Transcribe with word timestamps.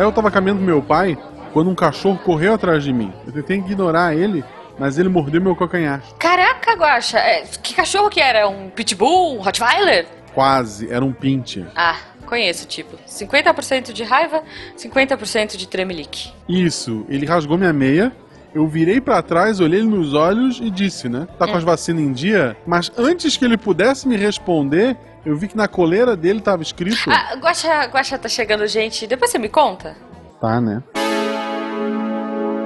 Aí 0.00 0.06
eu 0.06 0.12
tava 0.12 0.30
caminhando 0.30 0.60
com 0.60 0.64
meu 0.64 0.80
pai 0.80 1.14
quando 1.52 1.68
um 1.68 1.74
cachorro 1.74 2.18
correu 2.24 2.54
atrás 2.54 2.82
de 2.82 2.90
mim. 2.90 3.12
Eu 3.26 3.34
tentei 3.34 3.58
ignorar 3.58 4.16
ele, 4.16 4.42
mas 4.78 4.96
ele 4.96 5.10
mordeu 5.10 5.42
meu 5.42 5.54
calcanhar. 5.54 6.02
Caraca, 6.18 6.72
Guaxa, 6.72 7.18
é, 7.18 7.42
que 7.62 7.74
cachorro 7.74 8.08
que 8.08 8.18
era? 8.18 8.48
Um 8.48 8.70
pitbull? 8.70 9.36
Um 9.36 9.42
Rottweiler? 9.42 10.06
Quase, 10.32 10.90
era 10.90 11.04
um 11.04 11.12
pinte. 11.12 11.66
Ah, 11.76 11.98
conheço 12.24 12.64
o 12.64 12.66
tipo. 12.66 12.96
50% 13.06 13.92
de 13.92 14.02
raiva, 14.02 14.42
50% 14.74 15.58
de 15.58 15.68
tremelique. 15.68 16.32
Isso, 16.48 17.04
ele 17.06 17.26
rasgou 17.26 17.58
minha 17.58 17.74
meia. 17.74 18.10
Eu 18.54 18.66
virei 18.66 19.02
pra 19.02 19.20
trás, 19.20 19.60
olhei 19.60 19.80
ele 19.80 19.88
nos 19.88 20.14
olhos 20.14 20.60
e 20.62 20.70
disse, 20.70 21.10
né? 21.10 21.28
Tá 21.38 21.46
com 21.46 21.58
as 21.58 21.62
vacinas 21.62 22.02
em 22.02 22.12
dia? 22.12 22.56
Mas 22.66 22.90
antes 22.96 23.36
que 23.36 23.44
ele 23.44 23.58
pudesse 23.58 24.08
me 24.08 24.16
responder, 24.16 24.96
eu 25.24 25.36
vi 25.36 25.48
que 25.48 25.56
na 25.56 25.68
coleira 25.68 26.16
dele 26.16 26.40
tava 26.40 26.62
escrito. 26.62 27.10
Ah, 27.10 27.34
Guaxa, 27.36 27.84
Guaxa 27.86 28.18
tá 28.18 28.28
chegando, 28.28 28.66
gente. 28.66 29.06
Depois 29.06 29.30
você 29.30 29.38
me 29.38 29.48
conta. 29.48 29.96
Tá, 30.40 30.60
né? 30.60 30.82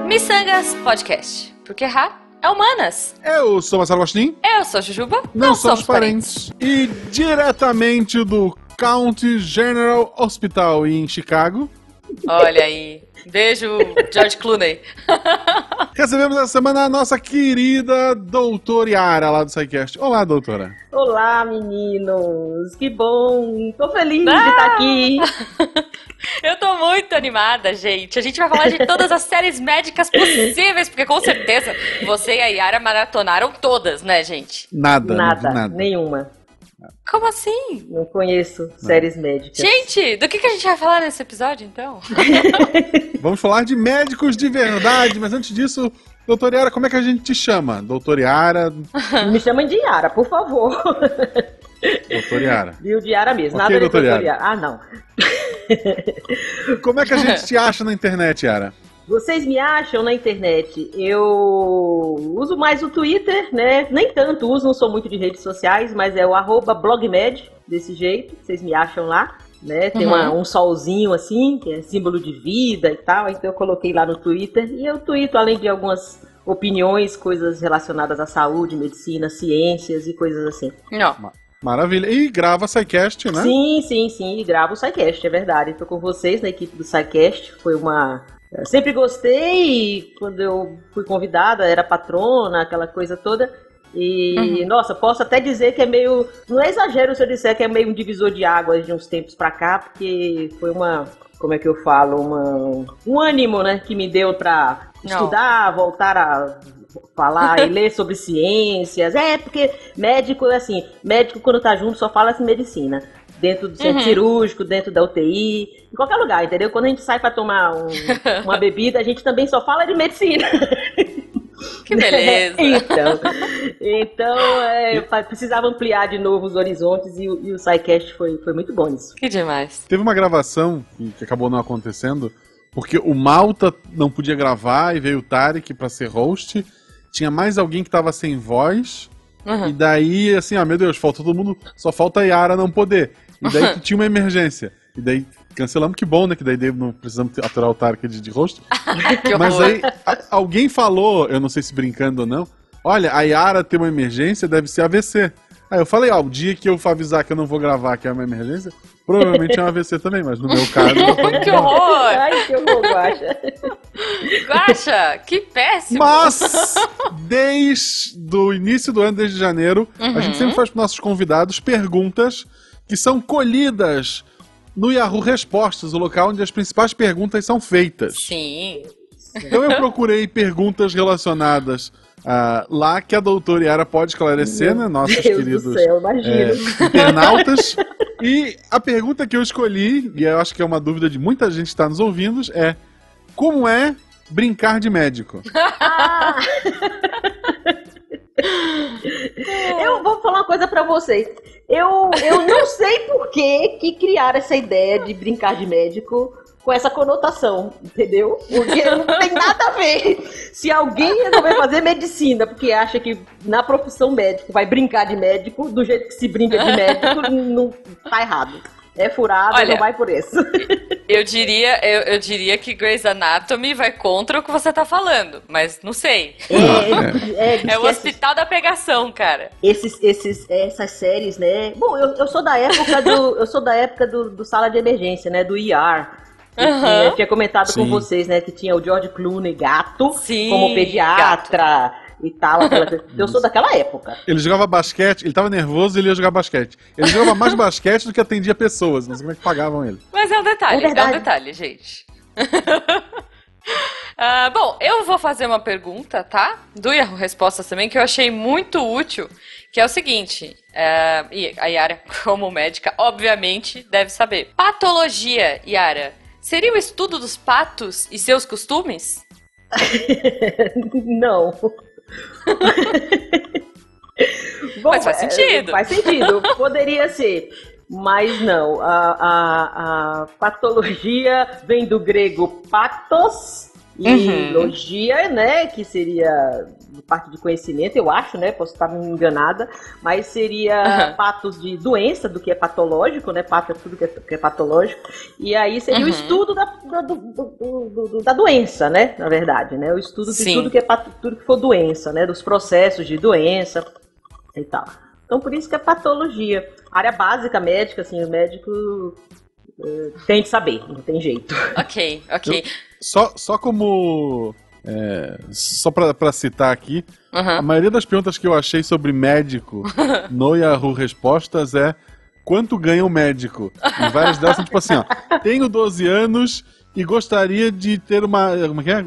Missangas 0.07 0.73
Podcast. 0.83 1.53
Porque 1.65 1.83
errar 1.83 2.21
é 2.41 2.49
humanas. 2.49 3.15
Eu 3.23 3.61
sou 3.61 3.79
Marcelo 3.79 3.99
Agostinho. 4.01 4.35
Eu 4.43 4.63
sou 4.63 4.77
a 4.77 4.81
Jujuba. 4.81 5.23
Não, 5.33 5.55
somos 5.55 5.83
parentes. 5.83 6.51
E 6.59 6.87
diretamente 7.11 8.23
do 8.23 8.55
County 8.77 9.39
General 9.39 10.13
Hospital 10.17 10.85
em 10.85 11.07
Chicago, 11.07 11.69
Olha 12.27 12.63
aí. 12.63 13.03
Beijo, 13.31 13.77
George 14.13 14.37
Clooney. 14.37 14.79
recebemos 15.95 16.37
essa 16.37 16.47
semana 16.47 16.85
a 16.85 16.89
nossa 16.89 17.19
querida 17.19 18.13
doutora 18.13 18.89
Yara 18.89 19.29
lá 19.31 19.43
do 19.43 19.49
SciCast. 19.51 19.97
Olá, 19.99 20.23
doutora. 20.23 20.75
Olá, 20.91 21.43
meninos! 21.43 22.75
Que 22.77 22.89
bom! 22.89 23.71
Tô 23.77 23.89
feliz 23.91 24.27
Ah! 24.27 24.31
de 24.43 24.49
estar 24.49 24.65
aqui. 24.65 25.17
Eu 26.43 26.55
tô 26.57 26.75
muito 26.77 27.13
animada, 27.13 27.73
gente. 27.73 28.17
A 28.17 28.21
gente 28.21 28.39
vai 28.39 28.49
falar 28.49 28.69
de 28.69 28.85
todas 28.85 29.11
as 29.11 29.23
séries 29.23 29.59
médicas 29.59 30.09
possíveis, 30.09 30.87
porque 30.89 31.05
com 31.05 31.19
certeza 31.19 31.73
você 32.05 32.35
e 32.37 32.41
a 32.41 32.47
Yara 32.47 32.79
maratonaram 32.79 33.51
todas, 33.51 34.01
né, 34.01 34.23
gente? 34.23 34.67
Nada, 34.71 35.13
Nada, 35.13 35.49
nada. 35.51 35.75
nenhuma. 35.75 36.29
Como 37.09 37.27
assim? 37.27 37.85
Não 37.89 38.05
conheço 38.05 38.69
séries 38.77 39.15
médicas. 39.17 39.57
Gente, 39.57 40.17
do 40.17 40.27
que, 40.27 40.37
que 40.39 40.47
a 40.47 40.51
gente 40.51 40.63
vai 40.65 40.77
falar 40.77 41.01
nesse 41.01 41.21
episódio, 41.21 41.65
então? 41.67 41.99
Vamos 43.21 43.39
falar 43.39 43.63
de 43.63 43.75
médicos 43.75 44.35
de 44.37 44.49
verdade, 44.49 45.19
mas 45.19 45.33
antes 45.33 45.53
disso, 45.53 45.91
doutora 46.27 46.57
Yara, 46.57 46.71
como 46.71 46.85
é 46.85 46.89
que 46.89 46.95
a 46.95 47.01
gente 47.01 47.21
te 47.23 47.35
chama? 47.35 47.81
Doutora 47.81 48.21
Yara, 48.21 48.73
Me 49.31 49.39
chamam 49.39 49.65
de 49.65 49.75
Yara, 49.75 50.09
por 50.09 50.27
favor. 50.27 50.81
doutora 52.09 52.43
Yara. 52.43 52.71
Viu 52.81 52.99
de 52.99 53.09
Yara 53.11 53.33
mesmo. 53.33 53.57
Ok, 53.57 53.63
Nada 53.63 53.73
de 53.73 53.79
doutor 53.79 54.01
doutor 54.01 54.23
Yara. 54.23 54.23
Yara. 54.23 54.43
Ah, 54.43 54.55
não. 54.55 54.79
Como 56.81 56.99
é 56.99 57.05
que 57.05 57.13
a 57.13 57.17
gente 57.17 57.45
te 57.45 57.57
acha 57.57 57.83
na 57.83 57.93
internet, 57.93 58.45
Yara? 58.45 58.73
Vocês 59.07 59.45
me 59.45 59.59
acham 59.59 60.01
na 60.01 60.13
internet? 60.13 60.89
Eu 60.95 61.23
uso 62.35 62.57
mais 62.57 62.81
o 62.81 62.89
Twitter, 62.89 63.49
né? 63.53 63.87
Nem 63.91 64.11
tanto 64.11 64.51
uso, 64.51 64.65
não 64.65 64.73
sou 64.73 64.89
muito 64.91 65.07
de 65.07 65.15
redes 65.17 65.41
sociais, 65.41 65.93
mas 65.93 66.15
é 66.15 66.25
o 66.25 66.33
arroba 66.33 66.73
blogmed, 66.73 67.51
desse 67.67 67.93
jeito. 67.93 68.35
Vocês 68.41 68.61
me 68.61 68.73
acham 68.73 69.05
lá. 69.07 69.37
Né? 69.63 69.89
Tem 69.89 70.05
uma- 70.05 70.31
um 70.31 70.45
solzinho 70.45 71.11
assim, 71.11 71.57
que 71.57 71.73
é 71.73 71.81
símbolo 71.81 72.19
de 72.19 72.31
vida 72.33 72.91
e 72.91 72.97
tal. 72.97 73.27
Então 73.29 73.49
eu 73.49 73.53
coloquei 73.53 73.91
lá 73.93 74.05
no 74.05 74.15
Twitter. 74.15 74.69
E 74.71 74.85
eu 74.85 74.99
tweeto, 74.99 75.37
além 75.39 75.57
de 75.57 75.67
algumas 75.67 76.21
opiniões, 76.45 77.17
coisas 77.17 77.61
relacionadas 77.61 78.19
à 78.19 78.27
saúde, 78.27 78.75
medicina, 78.75 79.27
ciências 79.27 80.05
e 80.05 80.13
coisas 80.13 80.45
assim. 80.45 80.71
Não. 80.91 81.15
Maravilha. 81.63 82.07
E 82.11 82.29
grava 82.29 82.67
SciCast, 82.67 83.31
né? 83.31 83.41
Sim, 83.41 83.81
sim, 83.81 84.09
sim. 84.09 84.39
E 84.39 84.43
gravo 84.43 84.73
o 84.73 84.75
SciCast, 84.75 85.25
é 85.25 85.29
verdade. 85.31 85.71
Estou 85.71 85.87
com 85.87 85.99
vocês 85.99 86.41
na 86.43 86.49
equipe 86.49 86.75
do 86.77 86.83
SciCast. 86.83 87.53
Foi 87.53 87.73
uma. 87.73 88.23
Eu 88.51 88.65
Sempre 88.65 88.93
gostei. 88.93 90.13
Quando 90.17 90.39
eu 90.39 90.77
fui 90.93 91.03
convidada, 91.03 91.65
era 91.65 91.83
patrona, 91.83 92.61
aquela 92.61 92.87
coisa 92.87 93.17
toda. 93.17 93.51
E, 93.93 94.65
nossa, 94.65 94.93
posso 94.93 95.23
até 95.23 95.39
dizer 95.39 95.71
que 95.73 95.81
é 95.81 95.85
meio. 95.85 96.27
Não 96.49 96.61
é 96.61 96.69
exagero 96.69 97.15
se 97.15 97.23
eu 97.23 97.27
disser 97.27 97.55
que 97.55 97.63
é 97.63 97.67
meio 97.67 97.89
um 97.89 97.93
divisor 97.93 98.29
de 98.29 98.43
águas 98.43 98.85
de 98.85 98.91
uns 98.91 99.07
tempos 99.07 99.35
pra 99.35 99.49
cá, 99.49 99.79
porque 99.79 100.49
foi 100.59 100.69
uma. 100.69 101.07
Como 101.39 101.53
é 101.53 101.59
que 101.59 101.67
eu 101.67 101.75
falo? 101.83 102.19
Uma, 102.21 102.85
um 103.07 103.19
ânimo, 103.19 103.63
né? 103.63 103.79
Que 103.79 103.95
me 103.95 104.09
deu 104.09 104.33
pra 104.33 104.91
Não. 105.03 105.11
estudar, 105.11 105.71
voltar 105.71 106.17
a 106.17 106.59
falar 107.15 107.59
e 107.59 107.69
ler 107.69 107.91
sobre 107.95 108.15
ciências. 108.15 109.15
É, 109.15 109.37
porque 109.37 109.71
médico 109.95 110.45
é 110.47 110.57
assim, 110.57 110.83
médico 111.03 111.39
quando 111.39 111.61
tá 111.61 111.75
junto 111.75 111.97
só 111.97 112.09
fala 112.09 112.33
de 112.33 112.43
medicina. 112.43 113.01
Dentro 113.39 113.67
do 113.67 113.75
centro 113.75 113.97
Uhum. 113.97 114.03
cirúrgico, 114.03 114.63
dentto 114.63 114.89
da 114.89 115.03
UTI, 115.03 115.63
em 115.91 115.95
qualquer 115.95 116.15
lugar, 116.15 116.43
entendeu? 116.45 116.69
Quando 116.69 116.85
a 116.85 116.87
gente 116.89 117.01
sai 117.01 117.19
pra 117.19 117.29
tomar 117.29 117.75
um- 117.75 117.87
uma 118.45 118.57
bebida, 118.57 118.99
a 118.99 119.03
gente 119.03 119.23
também 119.23 119.45
só 119.47 119.63
fala 119.65 119.85
de 119.85 119.93
medicina. 119.93 120.47
Que 121.85 121.95
beleza. 121.95 122.55
então, 122.61 123.19
então 123.79 124.37
é, 124.63 125.01
precisava 125.27 125.67
ampliar 125.67 126.07
de 126.07 126.17
novo 126.17 126.45
os 126.45 126.55
horizontes 126.55 127.17
e, 127.17 127.29
o- 127.29 127.39
e 127.43 127.51
o 127.53 127.59
SciCast 127.59 128.13
foi, 128.15 128.37
foi 128.39 128.53
muito 128.53 128.73
bom 128.73 128.87
nisso. 128.89 129.13
Que 129.15 129.29
demais. 129.29 129.85
Teve 129.87 130.01
uma 130.01 130.13
gravação 130.13 130.83
que 131.17 131.23
acabou 131.23 131.49
não 131.49 131.59
acontecendo, 131.59 132.31
porque 132.71 132.97
o 132.97 133.13
Malta 133.13 133.73
não 133.93 134.09
podia 134.09 134.35
gravar 134.35 134.95
e 134.95 134.99
veio 134.99 135.19
o 135.19 135.23
Tarek 135.23 135.73
pra 135.73 135.89
ser 135.89 136.07
host. 136.07 136.65
Tinha 137.11 137.31
mais 137.31 137.57
alguém 137.57 137.83
que 137.83 137.89
tava 137.89 138.11
sem 138.11 138.37
voz. 138.37 139.09
Uhum. 139.45 139.67
E 139.69 139.73
daí, 139.73 140.35
assim, 140.35 140.55
ah, 140.57 140.65
meu 140.65 140.77
Deus, 140.77 140.97
falta 140.97 141.23
todo 141.23 141.35
mundo, 141.35 141.55
só 141.77 141.91
falta 141.91 142.21
a 142.21 142.23
Yara 142.23 142.55
não 142.57 142.69
poder. 142.69 143.11
E 143.47 143.49
daí 143.51 143.73
que 143.73 143.79
tinha 143.81 143.97
uma 143.97 144.05
emergência. 144.05 144.71
E 144.97 145.01
daí 145.01 145.25
cancelamos, 145.55 145.95
que 145.95 146.05
bom, 146.05 146.27
né? 146.27 146.35
Que 146.35 146.43
daí 146.43 146.57
não 146.71 146.91
precisamos 146.91 147.37
aturar 147.39 147.69
o 147.69 147.73
Tarek 147.73 148.07
de, 148.07 148.19
de 148.21 148.29
rosto. 148.29 148.61
Mas 149.39 149.59
aí 149.59 149.81
a- 150.05 150.17
alguém 150.31 150.67
falou, 150.69 151.27
eu 151.27 151.39
não 151.39 151.49
sei 151.49 151.61
se 151.63 151.73
brincando 151.73 152.21
ou 152.21 152.27
não, 152.27 152.47
olha, 152.83 153.13
a 153.13 153.21
Yara 153.21 153.63
tem 153.63 153.79
uma 153.79 153.87
emergência, 153.87 154.47
deve 154.47 154.67
ser 154.67 154.81
AVC. 154.83 155.31
Aí 155.69 155.79
eu 155.79 155.85
falei, 155.85 156.11
ó, 156.11 156.21
o 156.21 156.29
dia 156.29 156.55
que 156.55 156.69
eu 156.69 156.77
for 156.77 156.89
avisar 156.89 157.23
que 157.23 157.33
eu 157.33 157.37
não 157.37 157.45
vou 157.47 157.57
gravar 157.59 157.97
que 157.97 158.07
é 158.07 158.11
uma 158.11 158.23
emergência, 158.23 158.71
provavelmente 159.05 159.59
é 159.59 159.63
um 159.63 159.67
AVC 159.67 159.97
também, 159.97 160.23
mas 160.23 160.39
no 160.39 160.47
meu 160.47 160.65
caso. 160.67 160.93
que 161.43 161.49
horror! 161.51 162.07
Ai, 162.07 162.45
que 162.45 162.55
horror, 162.55 162.81
Guaxa. 162.81 163.37
Guaxa, 164.47 165.17
que 165.25 165.39
péssimo. 165.41 165.99
Mas, 165.99 166.75
desde 167.21 168.35
o 168.37 168.53
início 168.53 168.93
do 168.93 169.01
ano, 169.01 169.17
desde 169.17 169.37
janeiro, 169.37 169.87
a 169.99 170.19
gente 170.21 170.37
sempre 170.37 170.53
faz 170.55 170.69
para 170.69 170.81
nossos 170.83 170.99
convidados 170.99 171.59
perguntas 171.59 172.45
que 172.87 172.95
são 172.95 173.19
colhidas 173.21 174.23
no 174.75 174.91
Yahoo 174.91 175.19
Respostas, 175.19 175.93
o 175.93 175.97
local 175.97 176.29
onde 176.29 176.41
as 176.41 176.51
principais 176.51 176.93
perguntas 176.93 177.45
são 177.45 177.59
feitas. 177.59 178.23
Sim. 178.23 178.83
Então 179.35 179.63
eu 179.63 179.75
procurei 179.77 180.27
perguntas 180.27 180.93
relacionadas 180.93 181.91
ah, 182.25 182.65
lá 182.69 183.01
que 183.01 183.15
a 183.15 183.19
doutora 183.19 183.65
Yara 183.65 183.85
pode 183.85 184.11
esclarecer, 184.11 184.73
né? 184.73 184.87
Nossos 184.87 185.21
Deus 185.21 185.37
queridos 185.37 185.63
do 185.63 185.73
céu, 185.73 185.99
imagina. 185.99 186.35
é, 186.35 186.53
internautas. 186.85 187.75
E 188.21 188.57
a 188.71 188.79
pergunta 188.79 189.27
que 189.27 189.37
eu 189.37 189.41
escolhi, 189.41 190.11
e 190.15 190.23
eu 190.23 190.39
acho 190.39 190.55
que 190.55 190.61
é 190.61 190.65
uma 190.65 190.79
dúvida 190.79 191.09
de 191.09 191.19
muita 191.19 191.51
gente 191.51 191.65
que 191.65 191.69
está 191.69 191.87
nos 191.87 191.99
ouvindo, 191.99 192.41
é 192.53 192.75
como 193.35 193.67
é 193.67 193.95
brincar 194.29 194.79
de 194.79 194.89
médico? 194.89 195.41
Ah! 195.53 196.39
Eu 199.81 200.03
vou 200.03 200.21
falar 200.21 200.39
uma 200.39 200.45
coisa 200.45 200.67
pra 200.67 200.83
vocês. 200.83 201.29
Eu, 201.67 202.11
eu 202.23 202.47
não 202.47 202.65
sei 202.65 202.99
por 203.01 203.29
que, 203.29 203.69
que 203.79 203.93
criaram 203.93 204.37
essa 204.37 204.55
ideia 204.55 204.99
de 204.99 205.13
brincar 205.13 205.55
de 205.55 205.65
médico 205.65 206.33
com 206.65 206.73
essa 206.73 206.89
conotação, 206.89 207.73
entendeu? 207.83 208.39
Porque 208.49 208.83
não 208.83 209.05
tem 209.05 209.31
nada 209.31 209.67
a 209.67 209.71
ver. 209.71 210.17
Se 210.51 210.71
alguém 210.71 211.13
resolver 211.23 211.55
fazer 211.55 211.81
medicina 211.81 212.47
porque 212.47 212.71
acha 212.71 212.99
que 212.99 213.19
na 213.43 213.61
profissão 213.61 214.11
médico 214.11 214.51
vai 214.51 214.65
brincar 214.65 215.05
de 215.05 215.15
médico, 215.15 215.69
do 215.69 215.85
jeito 215.85 216.07
que 216.07 216.15
se 216.15 216.27
brinca 216.27 216.57
de 216.57 216.65
médico, 216.65 217.31
não 217.31 217.71
tá 218.09 218.21
errado. 218.21 218.59
É 218.97 219.09
furado, 219.09 219.55
Olha, 219.55 219.73
não 219.73 219.77
vai 219.77 219.93
por 219.93 220.09
isso. 220.09 220.35
Eu 221.07 221.23
diria, 221.23 221.79
eu, 221.85 222.01
eu 222.13 222.19
diria 222.19 222.57
que 222.57 222.73
Grey's 222.73 223.05
Anatomy 223.05 223.75
vai 223.75 223.91
contra 223.91 224.39
o 224.39 224.43
que 224.43 224.49
você 224.51 224.73
tá 224.73 224.83
falando, 224.85 225.43
mas 225.47 225.79
não 225.83 225.93
sei. 225.93 226.35
É, 226.49 226.55
é, 226.55 227.55
É 227.57 227.77
o 227.77 227.81
esquece- 227.83 227.87
hospital 228.07 228.33
da 228.33 228.43
pegação, 228.43 229.11
cara. 229.11 229.51
esses, 229.61 230.01
esses, 230.01 230.49
essas 230.49 230.89
séries, 230.89 231.37
né? 231.37 231.73
Bom, 231.75 231.95
eu, 231.95 232.15
eu 232.15 232.27
sou 232.27 232.43
da 232.43 232.57
época 232.57 233.03
do. 233.03 233.37
Eu 233.37 233.45
sou 233.45 233.61
da 233.61 233.75
época 233.75 234.07
do, 234.07 234.31
do 234.31 234.43
sala 234.43 234.67
de 234.67 234.79
emergência, 234.79 235.29
né? 235.29 235.43
Do 235.43 235.55
ER. 235.55 236.07
Tinha, 236.57 237.03
eu 237.03 237.11
tinha 237.15 237.27
comentado 237.27 237.67
com 237.67 237.83
Sim. 237.83 237.89
vocês, 237.89 238.27
né? 238.27 238.41
Que 238.41 238.51
tinha 238.51 238.75
o 238.75 238.83
George 238.83 239.09
Clooney 239.09 239.53
gato, 239.53 240.11
Sim, 240.13 240.49
como 240.49 240.73
pediatra 240.73 241.93
e 242.23 242.31
tal. 242.31 242.61
aquela. 242.61 243.03
Eu 243.17 243.27
sou 243.27 243.41
daquela 243.41 243.75
época. 243.75 244.17
Ele 244.27 244.39
jogava 244.39 244.67
basquete, 244.67 245.23
ele 245.23 245.33
tava 245.33 245.49
nervoso 245.49 245.97
e 245.97 246.01
ele 246.01 246.09
ia 246.09 246.15
jogar 246.15 246.31
basquete. 246.31 246.77
Ele 246.97 247.07
jogava 247.07 247.35
mais 247.35 247.53
basquete 247.55 248.05
do 248.05 248.13
que 248.13 248.21
atendia 248.21 248.55
pessoas. 248.55 249.07
Não 249.07 249.15
sei 249.15 249.23
como 249.23 249.31
é 249.31 249.35
que 249.35 249.41
pagavam 249.41 249.85
ele. 249.85 249.99
Mas 250.11 250.31
é 250.31 250.39
um 250.39 250.43
detalhe, 250.43 250.85
É 250.85 250.87
é, 250.87 251.03
um 251.03 251.11
detalhe, 251.11 251.53
gente. 251.53 252.05
Ah, 254.17 254.49
bom, 254.51 254.77
eu 254.79 255.03
vou 255.03 255.17
fazer 255.17 255.47
uma 255.47 255.59
pergunta, 255.59 256.23
tá? 256.23 256.59
Do 256.73 256.93
Yahoo 256.93 257.17
Respostas 257.17 257.67
também, 257.67 257.89
que 257.89 257.97
eu 257.97 258.01
achei 258.01 258.29
muito 258.31 258.79
útil, 258.79 259.27
que 259.73 259.81
é 259.81 259.83
o 259.83 259.89
seguinte, 259.89 260.55
é, 260.71 261.25
e 261.31 261.53
a 261.57 261.65
Yara, 261.65 261.99
como 262.23 262.49
médica, 262.49 262.93
obviamente 262.97 263.85
deve 263.89 264.11
saber. 264.11 264.53
Patologia, 264.55 265.59
Yara, 265.67 266.13
Seria 266.45 266.71
o 266.71 266.77
estudo 266.77 267.17
dos 267.17 267.35
patos 267.35 268.07
e 268.11 268.19
seus 268.19 268.45
costumes? 268.45 269.25
Não. 270.93 271.51
Bom, 274.81 274.91
mas 274.91 275.03
faz 275.03 275.17
sentido. 275.17 275.69
É, 275.69 275.71
faz 275.71 275.87
sentido. 275.87 276.41
Poderia 276.55 277.09
ser. 277.09 277.49
Mas 277.89 278.39
não. 278.41 278.81
A, 278.81 279.17
a, 279.19 280.21
a 280.21 280.27
patologia 280.39 281.59
vem 281.65 281.85
do 281.85 281.99
grego 281.99 282.61
patos 282.69 283.71
e 283.97 284.09
uhum. 284.09 284.53
logia, 284.53 285.29
né? 285.29 285.67
Que 285.67 285.85
seria 285.85 286.67
parte 287.07 287.29
de 287.29 287.37
conhecimento, 287.37 287.95
eu 287.95 288.09
acho, 288.09 288.37
né? 288.37 288.51
Posso 288.51 288.73
estar 288.73 288.87
me 288.87 289.05
enganada, 289.05 289.69
mas 290.01 290.27
seria 290.27 291.09
uhum. 291.09 291.15
patos 291.15 291.61
de 291.61 291.77
doença, 291.77 292.27
do 292.27 292.39
que 292.39 292.51
é 292.51 292.55
patológico, 292.55 293.31
né? 293.31 293.43
Pato 293.43 293.71
é 293.71 293.75
tudo 293.75 293.95
que 293.95 294.03
é, 294.03 294.07
que 294.07 294.35
é 294.35 294.37
patológico. 294.37 295.01
E 295.39 295.55
aí 295.55 295.79
seria 295.79 296.01
uhum. 296.01 296.07
o 296.07 296.09
estudo 296.09 296.53
da, 296.53 296.65
da, 296.65 297.01
do, 297.01 297.15
do, 297.15 298.07
do, 298.07 298.23
da 298.23 298.33
doença, 298.33 298.89
né? 298.89 299.15
Na 299.17 299.29
verdade, 299.29 299.77
né? 299.77 299.93
O 299.93 299.97
estudo 299.97 300.31
de 300.31 300.37
Sim. 300.37 300.55
tudo 300.55 300.69
que, 300.69 300.77
é, 300.77 300.85
tudo 301.21 301.37
que 301.37 301.45
for 301.45 301.57
doença, 301.57 302.11
né? 302.11 302.25
Dos 302.25 302.41
processos 302.41 303.07
de 303.07 303.17
doença 303.17 303.85
e 304.55 304.63
tal. 304.63 304.85
Então, 305.25 305.39
por 305.39 305.53
isso 305.53 305.67
que 305.67 305.75
é 305.75 305.79
patologia. 305.79 306.69
Área 306.91 307.11
básica 307.11 307.59
médica, 307.59 308.01
assim, 308.01 308.23
o 308.23 308.29
médico 308.29 309.15
tem 310.25 310.41
de 310.41 310.49
saber, 310.49 310.81
não 310.87 311.01
tem 311.01 311.19
jeito. 311.19 311.55
Ok, 311.75 312.23
ok. 312.29 312.59
Eu, 312.59 312.63
só, 313.01 313.33
só 313.35 313.57
como 313.57 314.55
é, 314.85 315.39
só 315.51 315.89
para 315.89 316.31
citar 316.31 316.71
aqui, 316.71 317.03
uhum. 317.33 317.49
a 317.49 317.61
maioria 317.61 317.89
das 317.89 318.05
perguntas 318.05 318.37
que 318.37 318.45
eu 318.45 318.53
achei 318.53 318.83
sobre 318.83 319.11
médico 319.11 319.83
no 320.29 320.55
Yahoo 320.55 320.93
Respostas 320.93 321.73
é 321.73 321.95
quanto 322.43 322.77
ganha 322.77 323.03
um 323.03 323.09
médico? 323.09 323.73
E 323.83 324.09
várias 324.09 324.37
delas 324.37 324.55
são 324.55 324.65
tipo 324.65 324.77
assim, 324.77 324.93
ó, 324.93 325.03
tenho 325.39 325.67
12 325.67 326.07
anos 326.07 326.63
e 326.95 327.03
gostaria 327.03 327.71
de 327.71 327.97
ter 327.97 328.23
uma. 328.23 328.51
Como 328.67 328.79
é 328.79 328.83
que 328.83 328.91
é? 328.91 329.05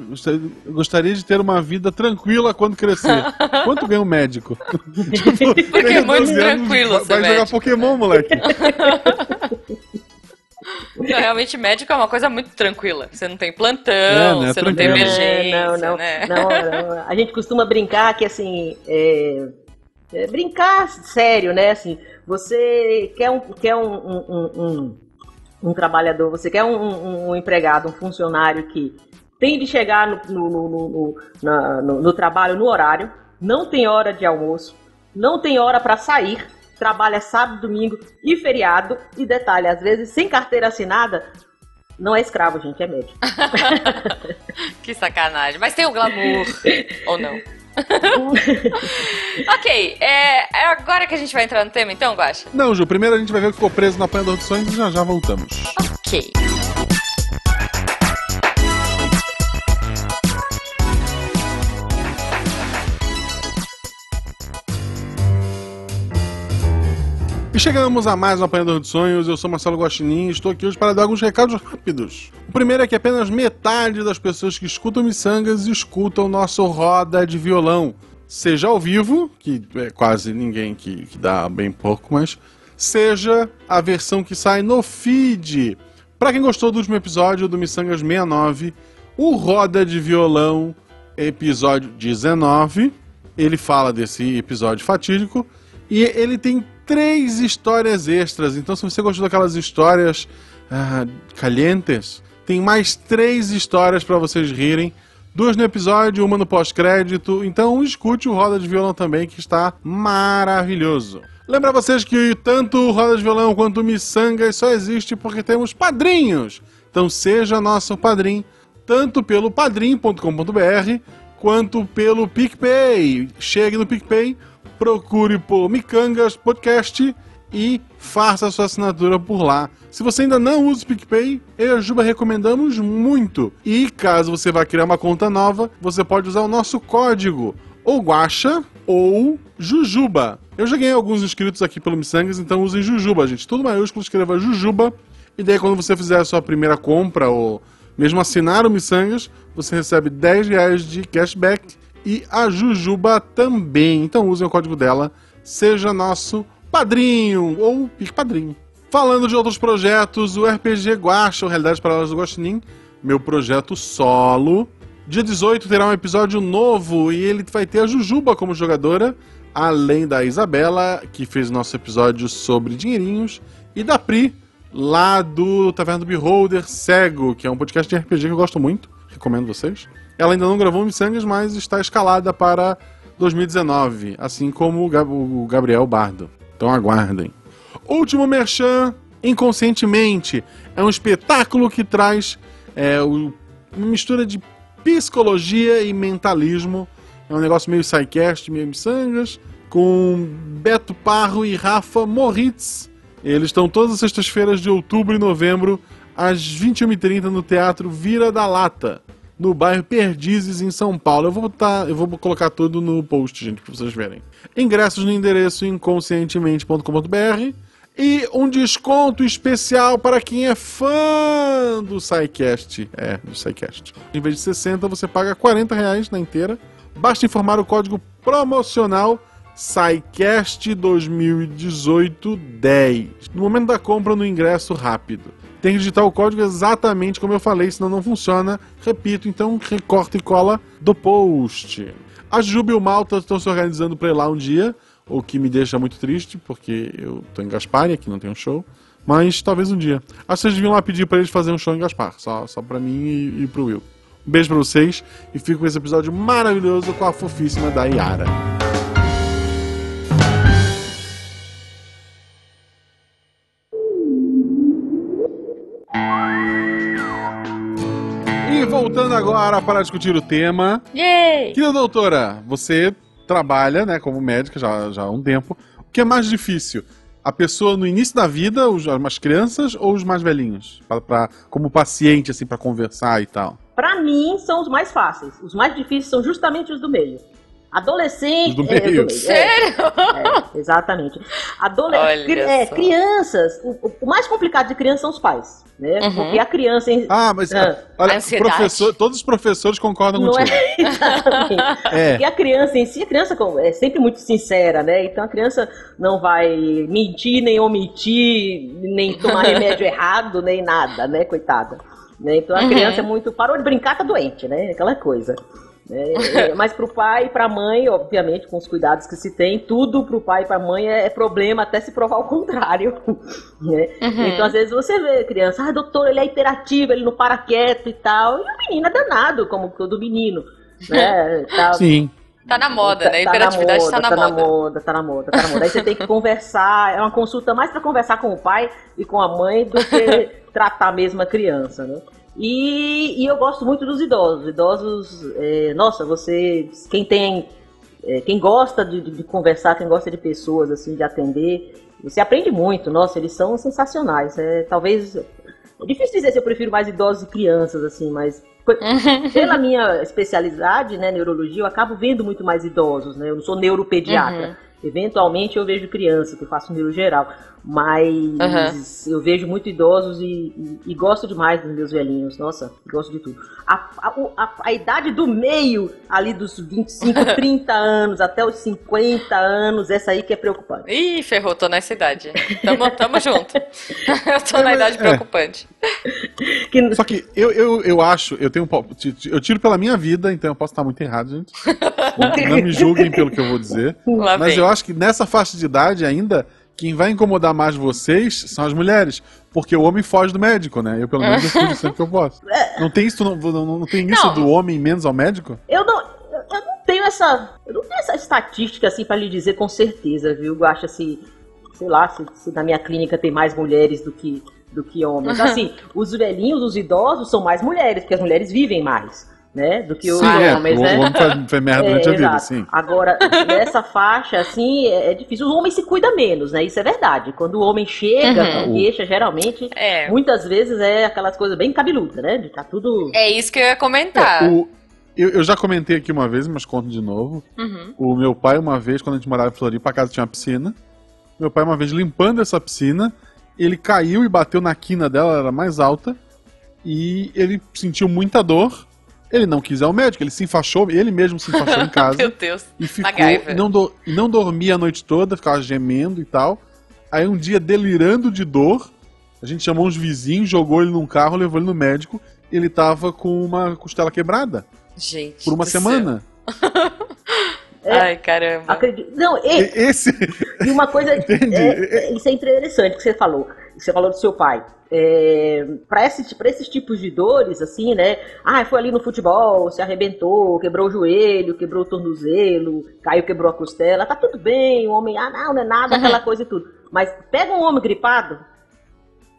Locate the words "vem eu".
394.54-394.66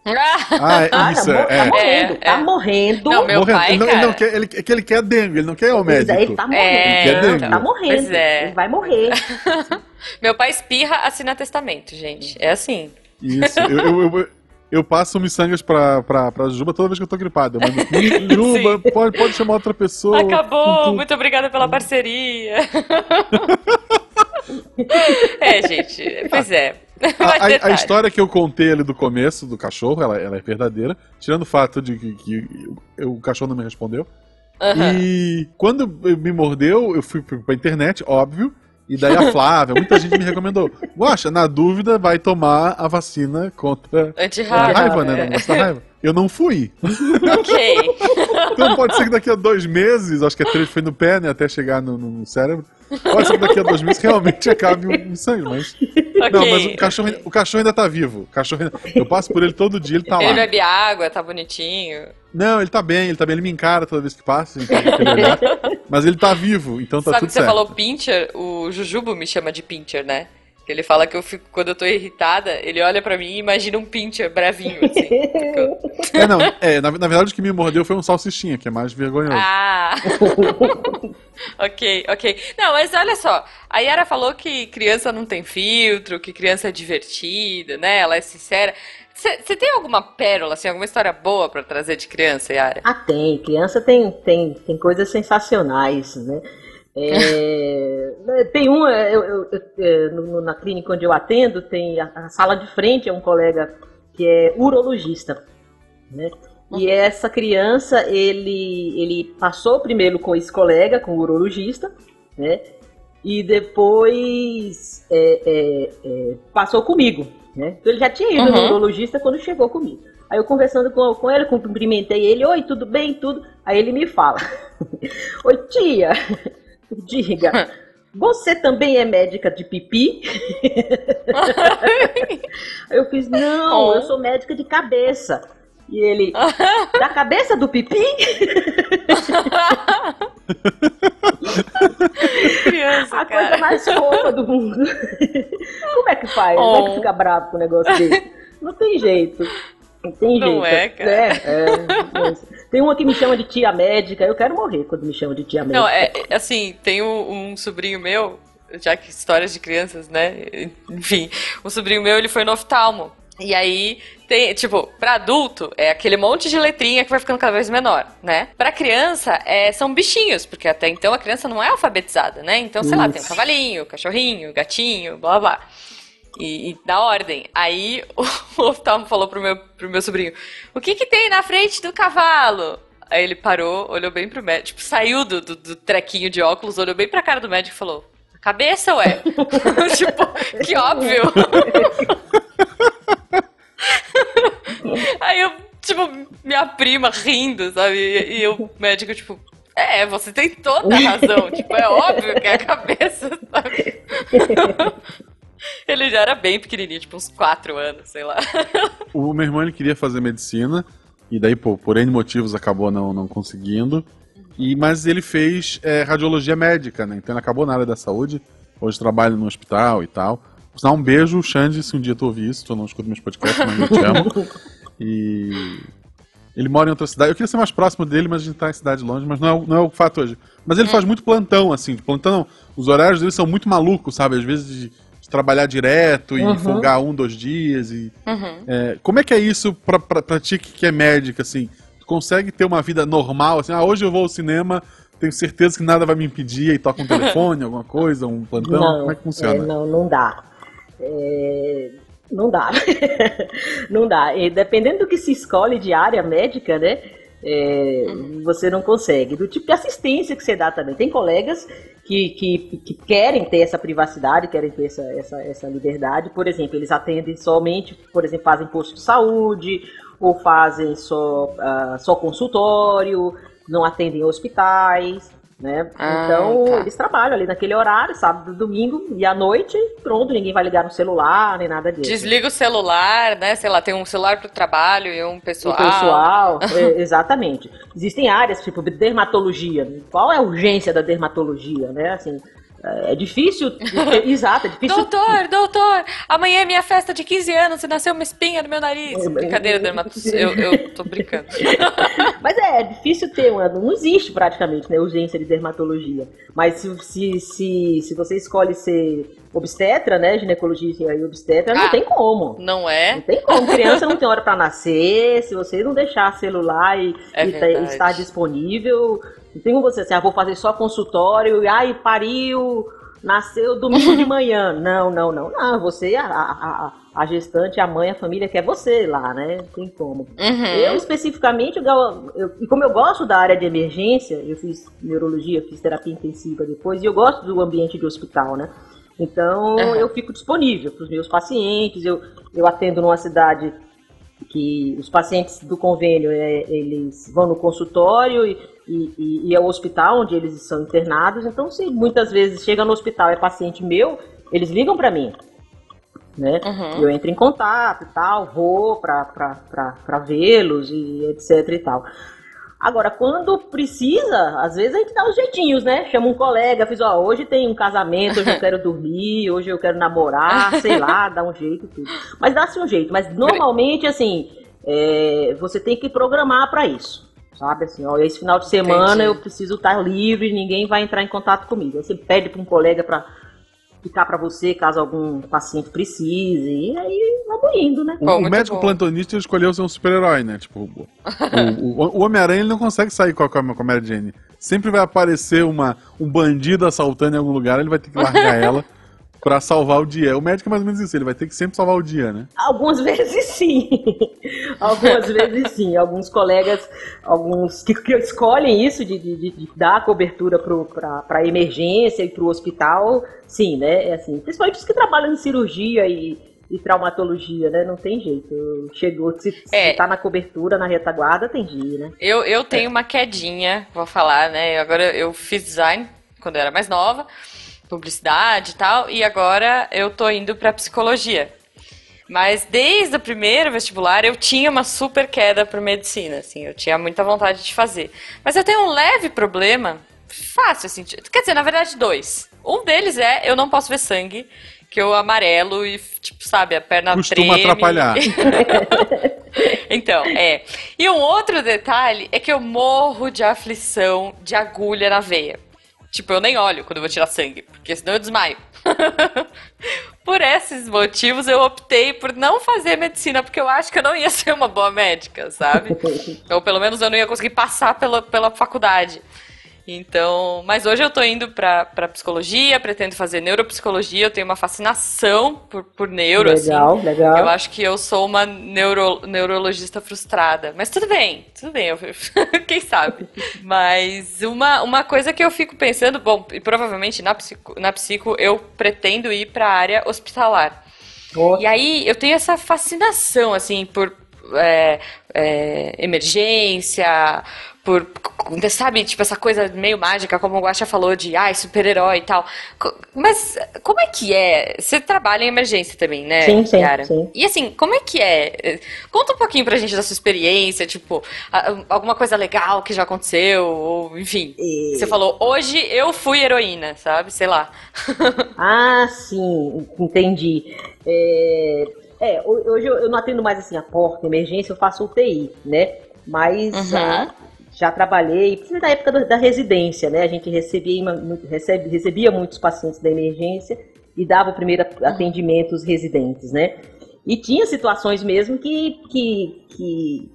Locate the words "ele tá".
59.98-60.18, 62.62-62.82, 63.10-63.26, 66.06-66.34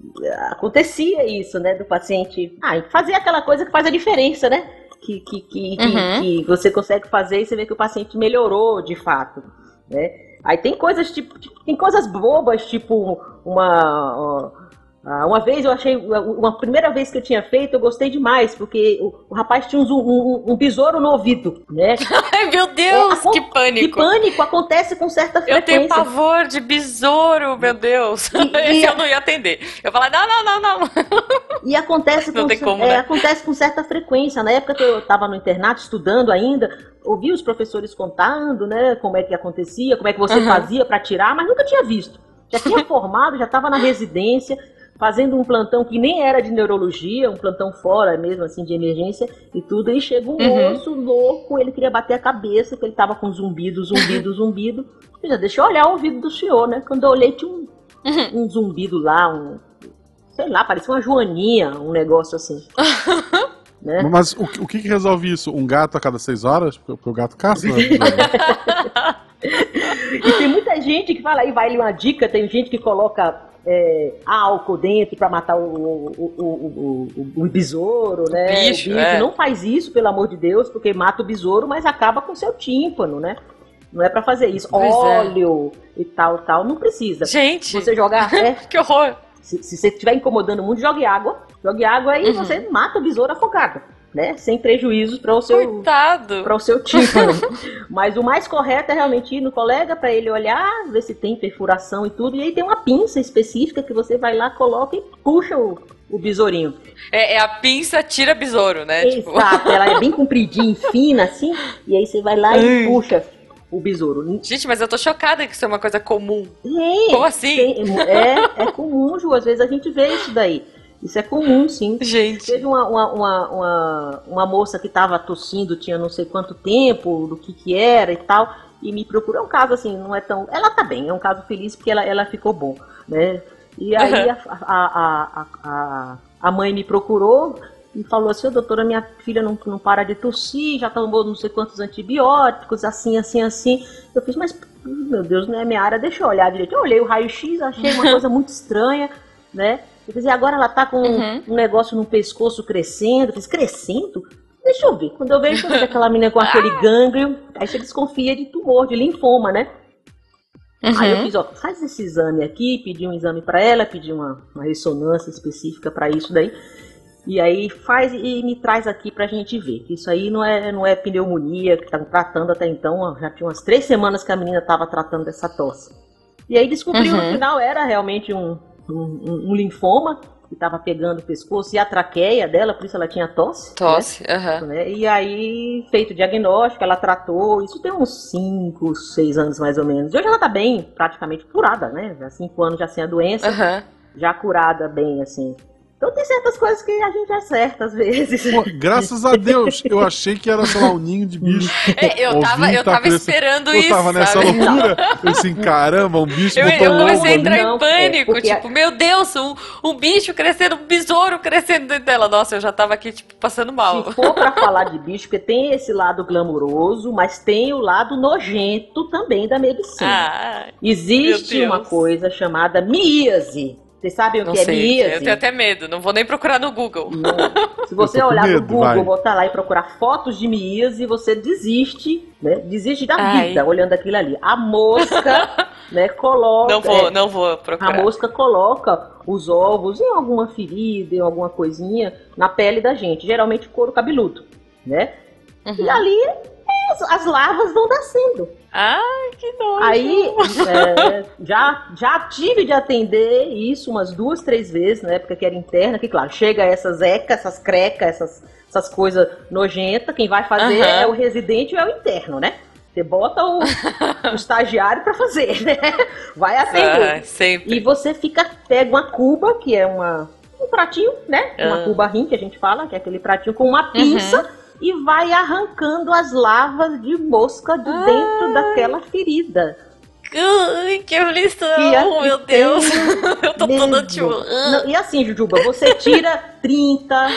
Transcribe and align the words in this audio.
acontecia 0.53 1.27
isso, 1.27 1.59
né? 1.59 1.75
Do 1.75 1.85
paciente 1.85 2.57
ah, 2.63 2.83
fazer 2.91 3.13
aquela 3.13 3.43
coisa 3.43 3.67
que 3.67 3.71
faz 3.71 3.87
a 3.87 3.91
diferença, 3.91 4.49
né? 4.49 4.67
Que, 5.03 5.21
que, 5.21 5.41
que, 5.43 5.77
uhum. 5.79 6.23
que, 6.23 6.43
que 6.45 6.49
você 6.49 6.71
consegue 6.71 7.11
fazer 7.11 7.43
e 7.43 7.45
você 7.45 7.55
vê 7.55 7.67
que 7.67 7.75
o 7.75 7.77
paciente 7.77 8.17
melhorou 8.17 8.83
de 8.83 8.97
fato, 8.97 9.43
né? 9.91 10.13
Aí 10.43 10.57
tem 10.57 10.75
coisas 10.79 11.11
tipo, 11.11 11.35
tem 11.67 11.77
coisas 11.77 12.07
bobas, 12.07 12.65
tipo 12.67 13.21
uma 13.45 13.83
ah, 13.83 14.64
uma 15.05 15.39
vez 15.41 15.67
eu 15.67 15.71
achei, 15.71 15.97
uma 15.97 16.57
primeira 16.57 16.89
vez 16.91 17.11
que 17.11 17.19
eu 17.19 17.23
tinha 17.23 17.43
feito, 17.43 17.75
eu 17.75 17.81
gostei 17.81 18.09
demais, 18.09 18.55
porque 18.55 18.99
o, 19.03 19.13
o 19.29 19.35
rapaz 19.35 19.67
tinha 19.67 19.81
um, 19.81 19.85
um, 19.85 20.45
um, 20.53 20.57
besouro 20.57 20.99
no 20.99 21.11
ouvido, 21.11 21.63
né? 21.71 21.95
Ai, 22.33 22.51
meu 22.51 22.69
Deus, 22.69 23.27
é, 23.27 23.31
que 23.31 23.41
pânico! 23.43 23.87
Que 23.87 23.95
pânico 23.95 24.41
acontece 24.41 24.97
com 24.97 25.11
certa 25.11 25.43
frequência. 25.43 25.61
Eu 25.61 25.63
tenho 25.63 25.89
pavor 25.89 26.47
de 26.47 26.59
besouro, 26.59 27.59
meu 27.59 27.75
Deus. 27.75 28.31
E, 28.33 28.57
Esse 28.79 28.87
eu 28.87 28.97
não 28.97 29.07
ia 29.07 29.19
atender. 29.19 29.61
Eu 29.83 29.93
falar, 29.93 30.11
não, 30.11 30.27
não, 30.27 30.43
não, 30.43 30.61
não. 30.81 30.91
E 31.65 31.77
acontece 31.77 32.33
com, 32.33 32.49
como, 32.65 32.85
é, 32.85 32.89
né? 32.89 32.97
acontece 32.97 33.45
com 33.45 33.53
certa 33.53 33.85
frequência. 33.85 34.43
Na 34.43 34.53
época 34.53 34.75
que 34.75 34.83
eu 34.83 35.01
estava 35.01 35.29
no 35.29 35.35
internato, 35.35 35.83
estudando 35.83 36.33
ainda, 36.33 36.71
ouvi 37.05 37.31
os 37.31 37.43
professores 37.43 37.95
contando, 37.95 38.67
né, 38.67 38.97
como 38.97 39.19
é 39.19 39.23
que 39.23 39.35
acontecia, 39.35 39.99
como 39.99 40.09
é 40.09 40.15
que 40.15 40.19
você 40.19 40.37
uhum. 40.37 40.47
fazia 40.47 40.85
para 40.87 40.99
tirar, 40.99 41.35
mas 41.35 41.47
nunca 41.47 41.63
tinha 41.63 41.85
visto. 41.85 42.19
Já 42.51 42.59
tinha 42.59 42.85
formado, 42.85 43.37
já 43.37 43.45
estava 43.45 43.69
na 43.69 43.77
residência, 43.77 44.57
fazendo 44.99 45.37
um 45.37 45.45
plantão 45.45 45.85
que 45.85 45.99
nem 45.99 46.23
era 46.23 46.41
de 46.41 46.51
neurologia, 46.51 47.31
um 47.31 47.37
plantão 47.37 47.73
fora 47.73 48.17
mesmo, 48.17 48.45
assim, 48.45 48.65
de 48.65 48.75
emergência 48.75 49.29
e 49.55 49.61
tudo. 49.61 49.91
E 49.91 50.01
chega 50.01 50.31
um 50.31 50.37
uhum. 50.37 50.71
moço 50.71 50.95
louco, 50.95 51.59
ele 51.59 51.73
queria 51.73 51.91
bater 51.91 52.15
a 52.15 52.19
cabeça, 52.19 52.77
que 52.77 52.85
ele 52.85 52.95
tava 52.95 53.15
com 53.15 53.31
zumbido, 53.33 53.85
zumbido, 53.85 54.33
zumbido. 54.33 54.87
Eu 55.23 55.31
já 55.31 55.37
deixa 55.37 55.61
eu 55.61 55.67
olhar 55.67 55.87
o 55.89 55.93
ouvido 55.93 56.21
do 56.21 56.31
senhor, 56.31 56.69
né? 56.69 56.83
Quando 56.87 57.05
eu 57.05 57.11
olhei, 57.11 57.33
tinha 57.33 57.51
um, 57.51 57.67
uhum. 58.05 58.45
um 58.45 58.49
zumbido 58.49 58.99
lá, 58.99 59.33
um. 59.35 59.59
Sei 60.33 60.49
lá, 60.49 60.65
parecia 60.65 60.93
uma 60.93 61.01
joaninha, 61.01 61.71
um 61.79 61.93
negócio 61.93 62.37
assim. 62.37 62.67
Né? 63.85 64.03
Mas 64.03 64.33
o, 64.33 64.45
o 64.63 64.67
que, 64.67 64.81
que, 64.81 64.89
resolve 64.89 65.31
isso? 65.31 65.55
Um 65.55 65.67
gato 65.67 65.99
a 65.99 66.01
cada 66.01 66.19
seis 66.19 66.43
horas? 66.43 66.79
Porque, 66.79 67.07
o 67.07 67.13
gato 67.13 67.37
caça? 67.37 67.69
Né? 67.69 67.75
e 70.15 70.33
tem 70.39 70.49
muita 70.49 70.81
gente 70.81 71.15
que 71.15 71.21
fala 71.21 71.43
aí, 71.43 71.53
vai 71.53 71.67
ali 71.67 71.77
uma 71.77 71.93
dica, 71.93 72.27
tem 72.27 72.49
gente 72.49 72.71
que 72.71 72.79
coloca 72.79 73.53
é, 73.67 74.15
álcool 74.27 74.77
dentro 74.77 75.17
para 75.17 75.29
matar 75.29 75.57
o, 75.57 75.75
o, 76.19 76.35
o, 76.39 77.09
o, 77.37 77.49
besouro, 77.49 78.25
né? 78.31 78.69
Bicho, 78.69 78.91
o 78.91 78.95
bicho. 78.95 78.99
É. 78.99 79.19
Não 79.19 79.33
faz 79.33 79.65
isso, 79.65 79.93
pelo 79.93 80.09
amor 80.09 80.29
de 80.29 80.37
Deus, 80.37 80.69
porque 80.69 80.93
mata 80.93 81.23
o 81.23 81.27
besouro, 81.27 81.67
mas 81.67 81.87
acaba 81.87 82.21
com 82.21 82.35
seu 82.35 82.53
tímpano, 82.53 83.19
né? 83.19 83.37
Não 83.93 84.05
é 84.05 84.09
para 84.09 84.23
fazer 84.23 84.49
isso. 84.49 84.69
Pois 84.69 84.93
é. 84.93 84.97
Óleo 84.97 85.73
é. 85.97 86.01
e 86.03 86.05
tal, 86.05 86.39
tal, 86.39 86.65
não 86.65 86.77
precisa. 86.77 87.25
Gente! 87.25 87.81
Você 87.81 87.95
jogar. 87.95 88.31
É, 88.35 88.53
que 88.55 88.79
horror! 88.79 89.15
Se, 89.41 89.63
se 89.63 89.77
você 89.77 89.89
estiver 89.89 90.15
incomodando 90.15 90.63
muito, 90.63 90.81
jogue 90.81 91.05
água. 91.05 91.43
Jogue 91.63 91.85
água 91.85 92.19
e 92.19 92.31
uhum. 92.31 92.35
você 92.35 92.69
mata 92.71 92.99
o 92.99 93.03
besouro 93.03 93.33
afogado. 93.33 93.81
Né? 94.15 94.37
Sem 94.37 94.57
prejuízos 94.57 95.19
para 95.19 95.35
o 95.35 95.43
seu 95.43 95.83
para 95.83 96.55
o 96.55 96.61
seu 96.61 96.83
tímpano. 96.83 97.33
Mas 97.91 98.17
o 98.17 98.23
mais 98.23 98.47
correto 98.47 98.93
é 98.93 98.95
realmente 98.95 99.35
ir 99.35 99.41
no 99.41 99.51
colega 99.51 99.97
para 99.97 100.13
ele 100.13 100.31
olhar, 100.31 100.71
ver 100.91 101.03
se 101.03 101.15
tem 101.15 101.35
perfuração 101.35 102.07
e 102.07 102.11
tudo. 102.11 102.37
E 102.37 102.43
aí 102.43 102.53
tem 102.53 102.63
uma 102.63 102.77
pinça 102.77 103.19
específica 103.19 103.83
que 103.83 103.93
você 103.93 104.17
vai 104.17 104.37
lá, 104.37 104.51
coloca 104.51 104.97
e 104.97 105.03
puxa 105.23 105.59
o, 105.59 105.79
o 106.09 106.19
besourinho. 106.19 106.75
É, 107.11 107.35
é 107.35 107.39
a 107.41 107.49
pinça 107.49 108.03
tira 108.03 108.35
besouro, 108.35 108.85
né? 108.85 109.05
Tipo, 109.07 109.31
Exato, 109.33 109.69
ela 109.69 109.97
é 109.97 110.01
bem 110.01 110.13
compridinha, 110.13 110.77
fina 110.93 111.25
assim, 111.25 111.53
e 111.87 111.97
aí 111.97 112.07
você 112.07 112.23
vai 112.23 112.37
lá 112.37 112.57
e 112.57 112.87
puxa 112.87 113.25
o 113.71 113.81
besouro. 113.81 114.39
Gente, 114.43 114.69
mas 114.69 114.81
eu 114.81 114.87
tô 114.87 114.97
chocada 114.97 115.45
que 115.47 115.55
isso 115.55 115.65
é 115.65 115.69
uma 115.69 115.81
coisa 115.81 115.99
comum. 115.99 116.47
Tem, 116.63 117.11
Como 117.11 117.25
assim? 117.25 117.57
tem- 117.57 118.01
é, 118.01 118.63
é 118.63 118.67
comum, 118.71 119.19
Ju, 119.19 119.35
às 119.35 119.45
vezes 119.45 119.61
a 119.61 119.67
gente 119.67 119.91
vê 119.91 120.15
isso 120.15 120.31
daí. 120.31 120.65
Isso 121.05 121.19
é 121.19 121.23
comum, 121.23 121.69
sim. 121.69 121.99
Gente. 122.03 122.47
Teve 122.47 122.65
uma, 122.65 122.89
uma, 122.89 123.13
uma, 123.13 123.49
uma, 123.49 124.23
uma 124.27 124.47
moça 124.47 124.79
que 124.79 124.87
estava 124.87 125.19
tossindo, 125.19 125.77
tinha 125.77 125.99
não 125.99 126.09
sei 126.09 126.25
quanto 126.25 126.55
tempo, 126.55 127.27
do 127.29 127.37
que 127.37 127.53
que 127.53 127.77
era 127.77 128.11
e 128.11 128.17
tal, 128.17 128.57
e 128.83 128.91
me 128.91 129.05
procurou. 129.05 129.43
É 129.43 129.45
um 129.45 129.49
caso 129.49 129.75
assim, 129.75 129.97
não 129.97 130.15
é 130.15 130.23
tão. 130.23 130.49
Ela 130.51 130.71
tá 130.71 130.83
bem, 130.83 131.09
é 131.09 131.13
um 131.13 131.19
caso 131.19 131.43
feliz 131.43 131.77
porque 131.77 131.91
ela, 131.91 132.03
ela 132.03 132.25
ficou 132.25 132.55
bom, 132.55 132.77
né? 133.07 133.43
E 133.79 133.95
aí 133.95 134.31
a, 134.31 134.39
a, 134.47 134.67
a, 134.67 135.47
a, 135.63 136.19
a 136.41 136.51
mãe 136.51 136.73
me 136.73 136.85
procurou 136.85 137.61
e 137.95 138.03
falou 138.03 138.31
assim: 138.31 138.51
doutora, 138.51 138.83
minha 138.83 139.03
filha 139.19 139.43
não, 139.43 139.59
não 139.67 139.79
para 139.79 140.05
de 140.05 140.15
tossir, 140.15 140.81
já 140.81 140.89
tomou 140.89 141.23
não 141.23 141.35
sei 141.35 141.51
quantos 141.51 141.81
antibióticos, 141.81 142.83
assim, 142.83 143.19
assim, 143.19 143.43
assim. 143.43 143.87
Eu 144.15 144.23
fiz, 144.23 144.37
mas 144.37 144.59
meu 144.85 145.23
Deus, 145.23 145.47
não 145.47 145.61
é 145.61 145.65
minha 145.65 145.83
área, 145.83 145.99
deixa 145.99 146.23
eu 146.23 146.29
olhar 146.29 146.51
direito. 146.51 146.73
Eu 146.73 146.81
olhei 146.81 147.01
o 147.01 147.05
raio-x, 147.05 147.61
achei 147.61 147.93
uma 147.93 148.05
coisa 148.11 148.29
muito 148.29 148.49
estranha, 148.49 149.11
né? 149.53 149.81
Eu 150.07 150.13
fiz, 150.13 150.25
e 150.25 150.29
agora 150.29 150.57
ela 150.57 150.69
tá 150.69 150.85
com 150.87 150.99
Uhum. 151.03 151.43
um 151.49 151.55
negócio 151.55 151.97
no 151.97 152.05
pescoço 152.05 152.63
crescendo. 152.65 153.29
Eu 153.31 153.33
fiz, 153.35 153.47
crescendo? 153.47 154.23
Deixa 154.63 154.87
eu 154.87 154.97
ver. 154.97 155.11
Quando 155.11 155.31
eu 155.31 155.41
vejo 155.41 155.67
que 155.67 155.75
aquela 155.75 156.09
menina 156.09 156.31
com 156.31 156.41
aquele 156.41 156.71
gânglio, 156.81 157.39
aí 157.55 157.67
você 157.67 157.79
desconfia 157.79 158.35
de 158.35 158.47
tumor, 158.47 158.87
de 158.87 158.97
linfoma, 158.97 159.53
né? 159.53 159.69
Aí 160.83 161.11
eu 161.11 161.17
Uhum. 161.19 161.23
fiz, 161.25 161.35
ó, 161.35 161.45
faz 161.45 161.83
esse 161.83 162.03
exame 162.03 162.45
aqui, 162.45 162.79
pedi 162.85 163.07
um 163.09 163.13
exame 163.13 163.41
pra 163.41 163.61
ela, 163.61 163.87
pedi 163.87 164.13
uma, 164.13 164.43
uma 164.55 164.65
ressonância 164.65 165.31
específica 165.31 165.91
pra 165.91 166.11
isso 166.11 166.33
daí. 166.33 166.53
E 167.27 167.41
aí 167.41 167.71
faz 167.71 168.13
e 168.13 168.43
me 168.43 168.57
traz 168.57 168.87
aqui 168.87 169.11
pra 169.11 169.27
gente 169.27 169.59
ver. 169.59 169.81
Que 169.81 169.95
isso 169.95 170.11
aí 170.11 170.29
não 170.29 170.45
é, 170.45 170.71
não 170.71 170.87
é 170.87 170.95
pneumonia 170.95 171.79
que 171.79 171.91
tá 171.91 171.99
tratando 171.99 172.53
até 172.53 172.67
então. 172.67 173.17
Já 173.19 173.31
tinha 173.31 173.47
umas 173.47 173.63
três 173.63 173.87
semanas 173.87 174.23
que 174.23 174.31
a 174.31 174.37
menina 174.37 174.61
tava 174.61 174.87
tratando 174.87 175.25
dessa 175.25 175.49
tosse. 175.49 175.95
E 176.51 176.59
aí 176.59 176.69
descobriu 176.69 177.15
Uhum. 177.15 177.25
no 177.27 177.33
final 177.33 177.59
era 177.59 177.83
realmente 177.87 178.35
um, 178.35 178.59
um, 178.89 179.51
um- 179.51 179.55
linfoma 179.55 180.21
que 180.49 180.55
tava 180.57 180.79
pegando 180.79 181.21
o 181.21 181.23
pescoço 181.23 181.75
e 181.75 181.79
a 181.79 181.87
traqueia 181.87 182.47
dela, 182.47 182.75
por 182.75 182.85
isso 182.85 182.95
ela 182.97 183.09
tinha 183.09 183.27
tosse. 183.27 183.71
né? 183.71 183.75
Tosse, 183.77 184.23
né? 184.67 184.91
E 184.91 185.07
aí, 185.07 185.87
feito 185.91 186.11
o 186.11 186.15
diagnóstico, 186.15 186.85
ela 186.85 186.97
tratou, 186.97 187.63
isso 187.63 187.81
tem 187.81 187.91
uns 187.93 188.31
5, 188.31 188.95
6 188.95 189.39
anos 189.39 189.59
mais 189.59 189.79
ou 189.79 189.85
menos. 189.85 190.13
E 190.13 190.19
hoje 190.19 190.27
ela 190.27 190.39
tá 190.39 190.49
bem, 190.49 190.83
praticamente 190.95 191.45
curada, 191.47 191.89
né? 191.89 192.15
Já 192.21 192.29
5 192.31 192.63
anos 192.63 192.79
já 192.79 192.87
sem 192.87 193.03
a 193.03 193.07
doença, 193.07 193.49
Aham. 193.49 193.83
já 194.17 194.35
curada 194.35 194.87
bem, 194.87 195.23
assim. 195.23 195.57
Então 196.05 196.15
tem 196.15 196.25
certas 196.27 196.59
coisas 196.59 196.83
que 196.83 196.93
a 197.03 197.11
gente 197.11 197.33
acerta 197.33 197.87
às 197.87 197.95
vezes. 197.95 198.51
Pô, 198.53 198.63
graças 198.75 199.25
a 199.25 199.37
Deus, 199.37 199.81
eu 199.87 200.01
achei 200.01 200.35
que 200.39 200.51
era, 200.51 200.67
sei 200.67 200.79
lá, 200.79 200.91
um 200.91 200.99
ninho 200.99 201.27
de 201.27 201.39
bicho. 201.39 201.71
É, 201.97 202.27
eu 202.27 202.41
tava, 202.41 202.71
eu 202.71 202.85
tava 202.85 203.01
crescendo. 203.01 203.21
esperando 203.21 203.69
Eu 203.71 203.81
isso. 203.81 203.89
tava 203.89 204.13
nessa 204.13 204.33
sabe? 204.43 204.53
loucura. 204.53 204.97
Eu 205.23 205.31
assim, 205.31 205.55
caramba, 205.55 206.19
um 206.19 206.27
bicho 206.27 206.59
Eu, 206.59 206.71
botou 206.71 206.87
eu 206.87 206.99
comecei 206.99 207.31
a 207.33 207.35
entrar. 207.37 207.57
Não, 207.63 207.77
em 207.77 207.79
pânico, 207.79 208.31
é, 208.33 208.35
porque- 208.35 208.55
tipo, 208.55 208.69
meu 208.69 208.91
Deus, 208.91 209.35
um, 209.37 209.55
um 209.83 209.95
bicho 209.95 210.35
crescendo, 210.35 210.75
um 210.77 210.85
besouro 210.87 211.39
crescendo 211.39 211.87
dentro 211.87 212.05
dela. 212.05 212.29
Nossa, 212.29 212.57
eu 212.57 212.61
já 212.61 212.71
tava 212.71 212.93
aqui, 212.93 213.11
tipo, 213.11 213.35
passando 213.37 213.73
mal. 213.73 214.05
Se 214.05 214.13
for 214.13 214.35
pra 214.35 214.53
falar 214.53 214.85
de 214.85 214.99
bicho, 214.99 215.25
porque 215.25 215.39
tem 215.39 215.73
esse 215.73 215.91
lado 215.91 216.23
glamuroso, 216.25 217.11
mas 217.15 217.39
tem 217.39 217.73
o 217.73 217.79
lado 217.79 218.15
nojento 218.21 219.09
também 219.09 219.49
da 219.49 219.59
medicina. 219.59 220.11
Ah, 220.11 220.67
Existe 220.83 221.63
uma 221.63 221.81
coisa 221.81 222.29
chamada 222.29 222.83
míase. 222.83 223.79
Vocês 224.05 224.13
sabem 224.13 224.43
o 224.43 224.45
não 224.45 224.53
que 224.53 224.59
é 224.59 224.65
sei. 224.65 224.77
míase? 224.77 225.15
Eu 225.15 225.21
tenho 225.21 225.33
até 225.33 225.51
medo, 225.51 225.89
não 225.89 225.99
vou 225.99 226.13
nem 226.13 226.27
procurar 226.27 226.61
no 226.61 226.71
Google. 226.73 227.11
Não. 227.11 227.87
Se 227.89 227.95
você 227.95 228.23
olhar 228.23 228.47
medo, 228.47 228.61
no 228.61 228.67
Google, 228.67 228.83
vai. 228.83 229.03
botar 229.03 229.35
lá 229.35 229.47
e 229.47 229.49
procurar 229.49 229.99
fotos 229.99 230.39
de 230.39 230.47
míase, 230.47 231.07
você 231.07 231.35
desiste, 231.35 232.29
né? 232.43 232.57
Desiste 232.57 233.07
da 233.07 233.17
Ai. 233.17 233.49
vida 233.49 233.65
olhando 233.65 233.95
aquilo 233.95 234.19
ali. 234.19 234.37
A 234.43 234.59
mosca, 234.59 235.69
né, 235.91 236.09
coloca. 236.11 236.75
Não 236.75 236.83
vou, 236.83 237.09
é, 237.09 237.11
não 237.11 237.29
vou 237.31 237.53
a 237.53 237.57
procurar. 237.57 238.03
mosca 238.03 238.29
coloca 238.29 239.11
os 239.27 239.49
ovos 239.49 239.99
em 239.99 240.09
alguma 240.11 240.49
ferida, 240.49 241.15
em 241.15 241.21
alguma 241.21 241.49
coisinha, 241.49 242.13
na 242.37 242.51
pele 242.51 242.83
da 242.83 242.93
gente, 242.93 243.27
geralmente 243.27 243.71
couro 243.71 243.91
cabeludo, 243.91 244.45
né? 244.85 245.15
Uhum. 245.65 245.77
E 245.79 245.89
ali 245.89 246.29
as, 246.91 247.01
as 247.11 247.25
larvas 247.25 247.73
vão 247.73 247.89
nascendo. 247.89 248.51
Ai, 248.77 249.31
que 249.39 249.53
nojo. 249.53 249.85
Aí 249.85 250.33
é, 250.69 251.25
já, 251.45 251.87
já 251.97 252.19
tive 252.29 252.65
de 252.65 252.73
atender 252.73 253.45
isso 253.51 253.89
umas 253.89 254.13
duas, 254.13 254.43
três 254.43 254.69
vezes, 254.73 255.03
na 255.05 255.13
época 255.15 255.37
que 255.37 255.47
era 255.47 255.55
interna, 255.55 255.97
que 255.97 256.09
claro, 256.09 256.33
chega 256.33 256.65
essas 256.65 257.01
ecas, 257.01 257.39
essas 257.39 257.59
crecas, 257.61 258.09
essas, 258.09 258.43
essas 258.69 258.89
coisas 258.89 259.29
nojentas, 259.49 260.13
quem 260.17 260.29
vai 260.29 260.43
fazer 260.49 260.83
Aham. 260.83 261.01
é 261.03 261.07
o 261.07 261.13
residente 261.13 261.73
ou 261.77 261.81
é 261.81 261.85
o 261.87 261.99
interno, 261.99 262.41
né? 262.41 262.55
Você 262.93 263.05
bota 263.05 263.45
o, 263.45 263.61
o 264.33 264.35
estagiário 264.35 265.05
pra 265.05 265.15
fazer, 265.15 265.63
né? 265.63 265.77
Vai 266.35 266.57
atender. 266.57 267.19
Ah, 267.19 267.23
sempre. 267.23 267.77
E 267.77 267.81
você 267.81 268.13
fica, 268.13 268.45
pega 268.67 268.91
uma 268.91 269.11
cuba, 269.11 269.55
que 269.59 269.75
é 269.77 269.87
uma, 269.87 270.29
um 270.61 270.67
pratinho, 270.67 271.13
né? 271.29 271.53
Uma 271.61 271.83
Ah. 271.83 271.85
cuba 271.85 272.07
rim, 272.09 272.27
que 272.27 272.35
a 272.35 272.39
gente 272.39 272.59
fala, 272.59 272.89
que 272.89 272.95
é 272.97 272.99
aquele 272.99 273.21
pratinho 273.21 273.55
com 273.55 273.69
uma 273.69 273.93
pinça, 273.93 274.49
e 274.81 274.93
vai 275.05 275.33
arrancando 275.33 276.13
as 276.13 276.33
larvas 276.33 277.01
de 277.03 277.17
mosca 277.17 277.77
de 277.79 277.89
Ah. 277.89 278.05
dentro 278.05 278.53
daquela 278.55 279.01
ferida. 279.01 279.77
Ai, 280.37 280.99
que 281.07 281.15
aflição, 281.15 281.69
E 281.93 281.95
aqui 281.97 282.21
meu 282.23 282.39
tem 282.41 282.59
Deus. 282.59 282.85
Eu 283.43 283.55
tô 283.55 283.67
toda 283.69 283.87
mesmo. 283.87 284.07
tipo. 284.07 284.31
ah. 284.33 284.71
Não, 284.73 284.89
e 284.89 284.97
assim, 284.97 285.25
Jujuba, 285.25 285.63
você 285.63 285.95
tira 285.95 286.37
30, 286.61 287.29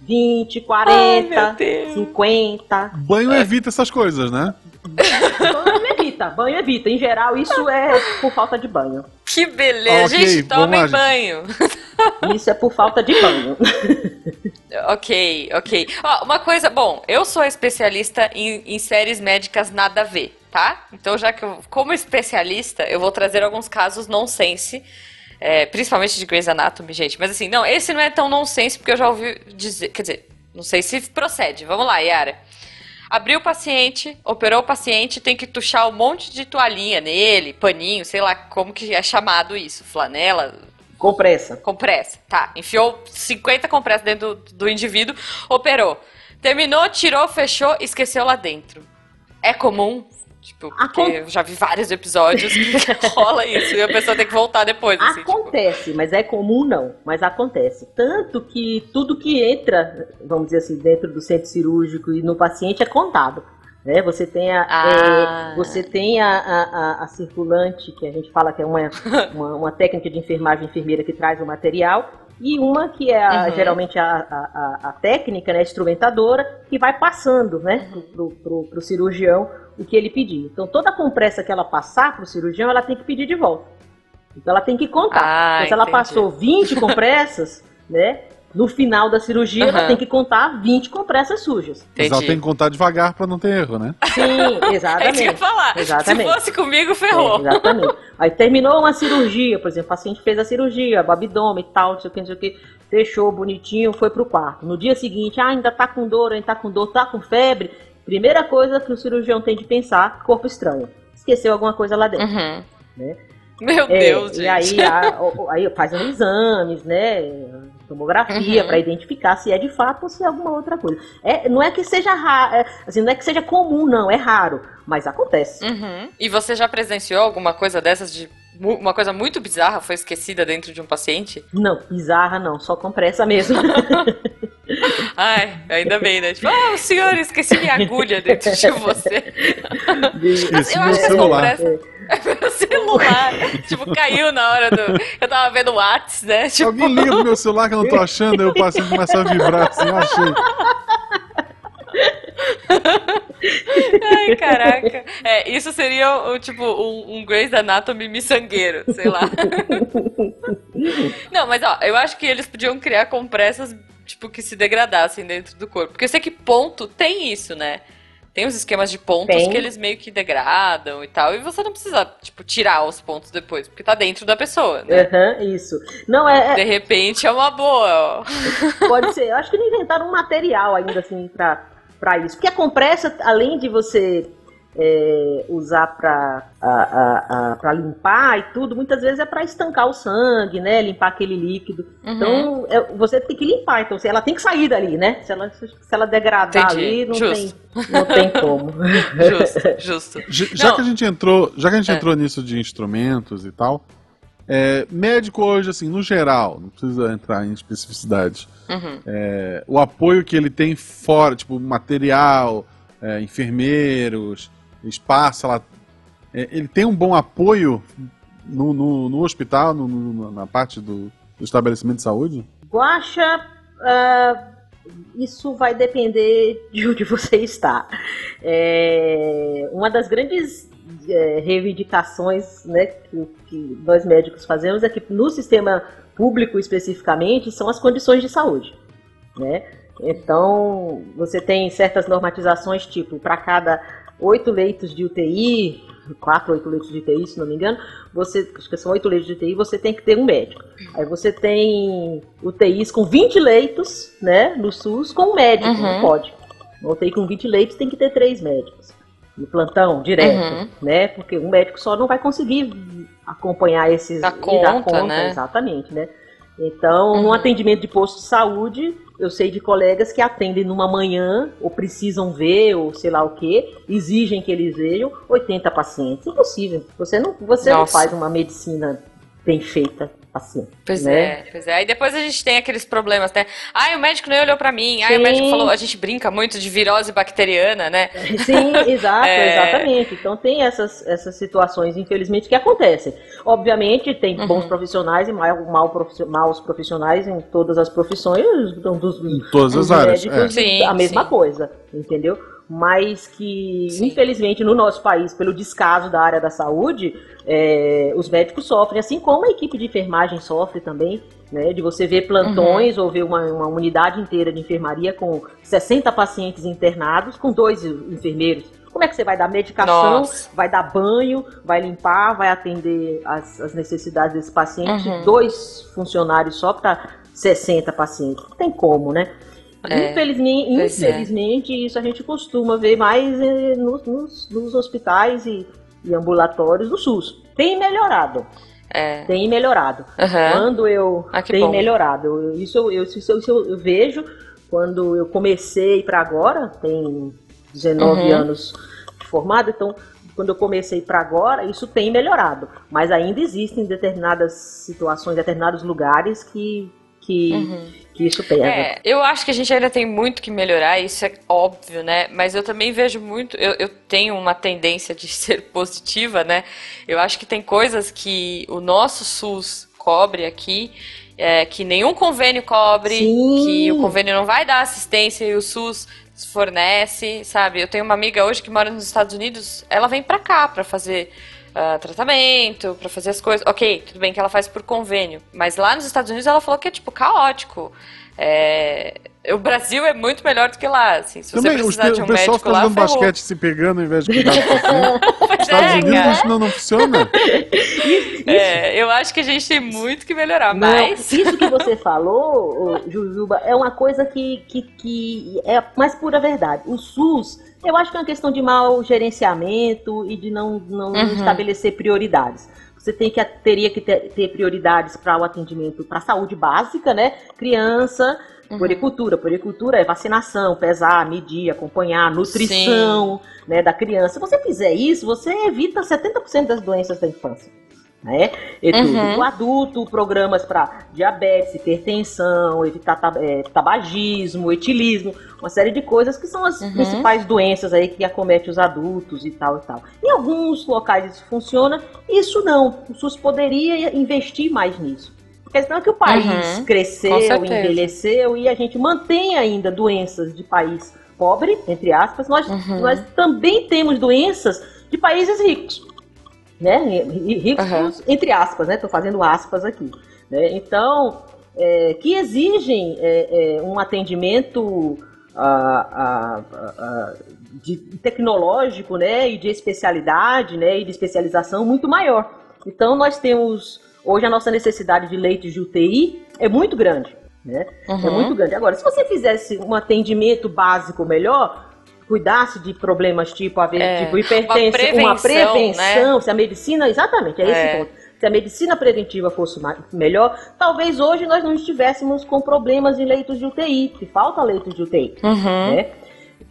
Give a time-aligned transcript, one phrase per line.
[0.00, 1.94] 20, Ai, 40, meu Deus.
[1.94, 2.90] 50.
[2.94, 4.54] Banho evita essas coisas, né?
[4.88, 6.88] Banho evita, banho evita.
[6.88, 9.04] Em geral, isso é por falta de banho.
[9.24, 10.16] Que beleza.
[10.16, 10.92] Ok, gente, tomem lá, gente.
[10.92, 11.42] banho.
[12.34, 13.56] Isso é por falta de banho.
[14.88, 15.86] Ok, ok.
[16.04, 20.86] Ó, uma coisa, bom, eu sou especialista em, em séries médicas nada a ver, tá?
[20.92, 24.82] Então, já que eu, como especialista, eu vou trazer alguns casos nonsense,
[25.40, 27.18] é, principalmente de Grey's Anatomy, gente.
[27.18, 30.28] Mas assim, não, esse não é tão nonsense, porque eu já ouvi dizer, quer dizer,
[30.54, 31.64] não sei se procede.
[31.64, 32.36] Vamos lá, Yara.
[33.08, 38.04] Abriu o paciente, operou o paciente, tem que tuchar um monte de toalhinha nele, paninho,
[38.04, 40.54] sei lá como que é chamado isso, flanela,
[40.98, 41.56] Compressa.
[41.58, 42.18] compressa.
[42.28, 45.14] Tá, enfiou 50 compressas dentro do, do indivíduo,
[45.48, 46.00] operou.
[46.40, 48.86] Terminou, tirou, fechou, esqueceu lá dentro.
[49.42, 50.06] É comum?
[50.46, 52.72] Tipo, porque eu já vi vários episódios que
[53.16, 55.32] rola isso e a pessoa tem que voltar depois, assim, tipo.
[55.32, 57.84] Acontece, mas é comum não, mas acontece.
[57.96, 62.80] Tanto que tudo que entra, vamos dizer assim, dentro do centro cirúrgico e no paciente
[62.80, 63.42] é contado.
[63.84, 64.00] Né?
[64.02, 65.52] Você tem a, Ah.
[65.52, 68.88] é, você tem a, a, a- circulante, que a gente fala que é uma,
[69.34, 72.08] uma, uma técnica de enfermagem enfermeira que traz o material,
[72.40, 73.54] e uma que é a- Uhum.
[73.56, 78.02] geralmente a, a, a- técnica, né, a instrumentadora, que vai passando né, Uhum.
[78.12, 80.48] pro, pro, pro cirurgião o que ele pedir.
[80.52, 83.64] Então toda compressa que ela passar pro cirurgião, ela tem que pedir de volta.
[84.36, 85.22] Então ela tem que contar.
[85.24, 85.98] Ah, então, se ela entendi.
[85.98, 88.20] passou 20 compressas, né?
[88.54, 89.86] No final da cirurgia, ela Aham.
[89.88, 91.86] tem que contar 20 compressas sujas.
[91.94, 92.26] Mas ela Entendi.
[92.28, 93.94] tem que contar devagar pra não ter erro, né?
[94.14, 94.22] Sim,
[94.62, 95.36] É isso exatamente.
[95.36, 95.76] falar.
[95.76, 96.26] Exatamente.
[96.28, 97.40] Se fosse comigo, É, ferrou.
[97.40, 97.94] exatamente.
[98.18, 101.94] Aí terminou uma cirurgia, por exemplo, o paciente fez a cirurgia, o abdômen e tal,
[101.94, 102.56] não sei o que, não sei o que.
[102.88, 104.64] fechou bonitinho, foi pro quarto.
[104.64, 107.70] No dia seguinte, ah, ainda tá com dor, ainda tá com dor, tá com febre.
[108.06, 110.88] Primeira coisa que o cirurgião tem de pensar, corpo estranho.
[111.14, 112.26] Esqueceu alguma coisa lá dentro.
[112.26, 112.62] Uhum.
[112.96, 113.16] Né?
[113.60, 114.80] Meu É, Deus, e gente.
[114.80, 117.22] aí, a- o- aí faz um exames, né?
[117.88, 118.66] Tomografia Uhum.
[118.68, 121.00] pra identificar se é de fato ou se é alguma outra coisa.
[121.22, 124.60] É, não é que seja raro, assim, não é que seja comum, não, é raro,
[124.86, 125.64] mas acontece.
[125.64, 126.08] Uhum.
[126.18, 128.28] E você já presenciou alguma coisa dessas de.
[128.58, 131.44] Uma coisa muito bizarra foi esquecida dentro de um paciente?
[131.52, 133.56] Não, bizarra não, só compressa mesmo.
[135.16, 136.34] Ai, ainda bem, né?
[136.34, 139.32] Tipo, ah, senhor, esqueci minha agulha dentro de você.
[140.24, 141.56] Esqueci Eu meu acho que as celular.
[141.56, 141.96] compressas-
[142.40, 143.32] Meu celular.
[143.68, 144.82] tipo, caiu na hora do.
[145.20, 146.48] Eu tava vendo o Whats, né?
[146.50, 149.20] Tipo, Alguém liga pro meu celular que eu não tô achando, aí o paciente começa
[149.20, 150.34] a vibrar assim, eu achei.
[154.02, 155.04] ai, caraca.
[155.24, 159.20] É, isso seria o, tipo um, um Grey's Anatomy miçangueiro, sei lá.
[161.32, 163.74] Não, mas ó, eu acho que eles podiam criar compressas,
[164.06, 165.92] tipo, que se degradassem dentro do corpo.
[165.92, 167.80] Porque eu sei que ponto tem isso, né?
[168.32, 169.48] Tem os esquemas de pontos Tem.
[169.50, 171.34] que eles meio que degradam e tal.
[171.34, 175.08] E você não precisa, tipo, tirar os pontos depois, porque tá dentro da pessoa, né?
[175.10, 175.74] Aham, isso.
[176.06, 178.24] Não, é, De repente é uma boa, ó.
[178.24, 179.28] é- pode ser.
[179.28, 181.64] Eu acho que não inventaram um material ainda assim pra,
[181.98, 182.36] pra isso.
[182.36, 184.30] Porque a compressa, além de você
[184.78, 189.86] é, usar pra, a, a, a- pra limpar e tudo, muitas vezes é pra estancar
[189.88, 190.82] o sangue, né?
[190.82, 191.86] Limpar aquele líquido.
[192.04, 192.12] Uhum.
[192.12, 193.82] Então, é- você tem que limpar.
[193.82, 195.22] Então, se ela tem que sair dali, né?
[195.24, 196.84] Se ela, se ela degradar Entendi.
[196.86, 197.54] ali, não Justo.
[197.74, 198.72] tem, não tem como.
[199.30, 200.22] Justo, justo.
[200.56, 200.74] Já Não.
[200.76, 201.94] que a gente entrou, já que a gente É.
[201.94, 203.84] entrou nisso de instrumentos e tal,
[204.48, 209.00] é, médico hoje, assim, no geral, não precisa entrar em especificidades, Uhum.
[209.06, 212.64] é, o apoio que ele tem fora, tipo, material,
[213.02, 214.50] é, enfermeiros,
[214.84, 215.60] espaço, lá,
[216.32, 217.82] é, ele tem um bom apoio
[218.44, 222.44] no, no, no hospital, no- no- na parte do, do estabelecimento de saúde?
[222.70, 223.46] Guaxa,
[223.80, 224.48] ah,
[225.16, 227.88] isso vai depender de onde você está.
[228.42, 230.70] É, uma das grandes
[231.08, 235.82] é, reivindicações né, que, que nós médicos fazemos é que no sistema
[236.14, 238.74] público especificamente são as condições de saúde.
[239.36, 239.64] Né?
[240.00, 243.82] Então, você tem certas normatizações, tipo, para cada
[244.20, 245.82] oito leitos de UTI,
[246.20, 247.78] quatro, oito leitos de UTI, se não me engano,
[248.14, 250.62] você, acho que são oito leitos de UTI, você tem que ter um médico.
[250.94, 255.82] Aí você tem UTIs com 20 leitos, né, no SUS, com um médico, Uhum.
[255.82, 256.32] não pode.
[256.82, 258.94] Uma UTI com 20 leitos tem que ter três médicos.
[259.36, 260.68] No plantão, direto, Uhum.
[260.80, 261.08] né?
[261.08, 262.72] Porque um médico só não vai conseguir
[263.26, 264.22] acompanhar esses...
[264.22, 265.28] Dar e dar conta, né?
[265.28, 266.08] Exatamente, né?
[266.58, 267.32] Então, no Uhum.
[267.34, 272.32] atendimento de posto de saúde, eu sei de colegas que atendem numa manhã, ou precisam
[272.32, 276.26] ver, ou sei lá o que, exigem que eles vejam 80 pacientes.
[276.26, 276.84] Impossível.
[276.98, 279.02] Você não, você não faz uma medicina
[279.44, 280.66] bem feita assim.
[280.84, 281.20] Pois né?
[281.20, 281.74] é, pois é.
[281.74, 283.46] Aí depois a gente tem aqueles problemas, né?
[283.74, 285.02] Ai, o médico nem olhou pra mim.
[285.02, 285.22] Ai, o Sim.
[285.22, 285.68] médico falou.
[285.70, 288.10] A gente brinca muito de virose bacteriana, né?
[288.44, 289.52] Sim, exato, É.
[289.52, 290.14] exatamente.
[290.14, 293.12] Então tem essas, essas situações, infelizmente, que acontecem.
[293.44, 294.46] Obviamente, tem Uhum.
[294.46, 298.44] bons profissionais e mal, mal profissi- maus profissionais em todas as profissões,
[298.76, 300.24] dos, Em todas as áreas.
[300.24, 300.60] médicos, é.
[300.60, 301.28] Sim, a mesma sim.
[301.30, 302.38] coisa, entendeu?
[302.68, 304.06] Mas que, Sim.
[304.06, 307.14] infelizmente, no nosso país, pelo descaso da área da saúde,
[307.46, 311.72] é, os médicos sofrem, assim como a equipe de enfermagem sofre também, né?
[311.72, 316.64] De você ver plantões ou ver uma, uma unidade inteira de enfermaria com 60 pacientes
[316.64, 318.64] internados, com dois enfermeiros.
[318.92, 320.48] Como é que você vai dar medicação, Nossa.
[320.54, 325.06] vai dar banho, vai limpar, vai atender as, as necessidades desse paciente?
[325.06, 325.22] Uhum.
[325.22, 328.42] Dois funcionários só para 60 pacientes.
[328.48, 329.30] Não tem como, né?
[329.88, 331.10] É, Infelizmente, pois é.
[331.10, 335.66] infelizmente, isso a gente costuma ver mais eh, nos, nos- nos hospitais e,
[336.04, 337.42] e ambulatórios do SUS.
[337.56, 338.46] Tem melhorado,
[338.92, 339.24] É.
[339.24, 340.04] tem melhorado.
[340.18, 340.52] Aham.
[340.52, 341.70] Quando eu Ah, tem bom.
[341.70, 344.24] melhorado, isso, eu, isso, eu- isso eu, vejo
[344.70, 347.32] quando eu comecei para agora, tem
[347.72, 348.32] 19 Uhum.
[348.36, 348.72] anos
[349.24, 349.94] formado, então
[350.34, 352.68] quando eu comecei para agora, isso tem melhorado.
[352.90, 357.86] Mas ainda existem determinadas situações, determinados lugares que, que, Uhum.
[358.16, 358.66] Que isso pega.
[358.66, 362.28] É, eu acho que a gente ainda tem muito que melhorar, isso é óbvio, né?
[362.28, 363.56] Mas eu também vejo muito.
[363.56, 366.64] Eu, eu tenho uma tendência de ser positiva, né?
[367.06, 370.92] Eu acho que tem coisas que o nosso SUS cobre aqui.
[371.38, 373.64] é, que nenhum convênio cobre, Sim.
[373.64, 376.08] que o convênio não vai dar assistência e o SUS
[376.52, 377.80] fornece, sabe?
[377.80, 380.84] Eu tenho uma amiga hoje que mora nos Estados Unidos, ela vem pra cá pra
[380.84, 381.30] fazer
[381.78, 383.62] ah, tratamento, pra fazer as coisas.
[383.66, 386.78] Ok, tudo bem que ela faz por convênio, mas lá nos Estados Unidos ela falou
[386.78, 387.92] que é tipo caótico.
[388.38, 389.20] É,
[389.52, 391.42] o Brasil é muito melhor do que lá, assim.
[391.42, 393.14] Se Também, você os, precisar de um o pessoal médico fica lá, jogando ferrou.
[393.20, 394.52] basquete se pegando ao invés de cuidar.
[395.38, 397.30] Pois Estados é, Unidos isso não, não funciona.
[398.48, 401.32] É, eu acho que a gente tem muito que melhorar, Não, mas...
[401.32, 406.38] isso que você falou, Jujuba, é uma coisa que, que, que é a mais pura
[406.38, 406.84] verdade.
[406.86, 407.58] O SUS,
[407.88, 411.34] eu acho que é uma questão de mau gerenciamento e de não, não Uhum.
[411.34, 412.68] estabelecer prioridades.
[412.96, 417.14] Você tem que, teria que ter, ter prioridades para o atendimento para a saúde básica,
[417.14, 417.34] né?
[417.56, 418.78] Criança, Uhum.
[418.78, 419.38] Poricultura.
[419.38, 424.34] Poricultura é vacinação, pesar, medir, acompanhar, nutrição né, da criança.
[424.34, 427.70] Se você fizer isso, você evita 70% das doenças da infância.
[428.26, 428.50] Né?
[428.82, 429.08] E tudo.
[429.16, 429.38] Uhum.
[429.38, 436.36] O adulto, programas para diabetes, hipertensão, evitar tab- eh, tabagismo, etilismo, uma série de coisas
[436.36, 436.92] que são as Uhum.
[436.92, 440.02] principais doenças aí que acometem os adultos e tal e tal.
[440.24, 442.98] Em alguns locais isso funciona, isso não.
[443.08, 445.32] O SUS poderia investir mais nisso.
[445.62, 446.84] Porque senão é que o país Uhum.
[446.84, 447.30] Cresceu,
[447.64, 453.00] envelheceu e a gente mantém ainda doenças de país pobre, entre aspas, nós, Uhum.
[453.02, 456.04] nós também temos doenças de países ricos.
[456.80, 456.98] Né?
[457.24, 458.24] Ri- Ricos, Uhum.
[458.28, 458.94] entre aspas, né?
[458.94, 460.10] Estou fazendo aspas aqui.
[460.50, 460.72] né?
[460.72, 461.42] Então,
[461.76, 465.18] é, que exigem é, é, um atendimento
[465.54, 466.64] ah, ah,
[466.98, 467.34] ah,
[467.82, 469.48] de, tecnológico né?
[469.50, 470.98] e de especialidade né?
[471.00, 472.50] e de especialização muito maior.
[472.86, 474.00] Então, nós temos.
[474.24, 477.34] Hoje, a nossa necessidade de leitos de UTI é muito grande.
[477.64, 477.86] Né?
[478.08, 478.32] É Uhum.
[478.34, 478.74] muito grande.
[478.74, 481.85] Agora, se você fizesse um atendimento básico melhor,
[482.26, 484.76] cuidasse de problemas tipo, a É, tipo hipertensão,
[485.14, 487.98] uma uma prevenção, prevenção, se a medicina, exatamente, é esse É.
[487.98, 488.10] ponto.
[488.38, 489.80] Se a medicina preventiva fosse
[490.12, 494.94] melhor, talvez hoje nós não estivéssemos com problemas de leitos de UTI, que falta leitos
[494.94, 495.94] de UTI, Uhum.
[495.94, 496.10] né?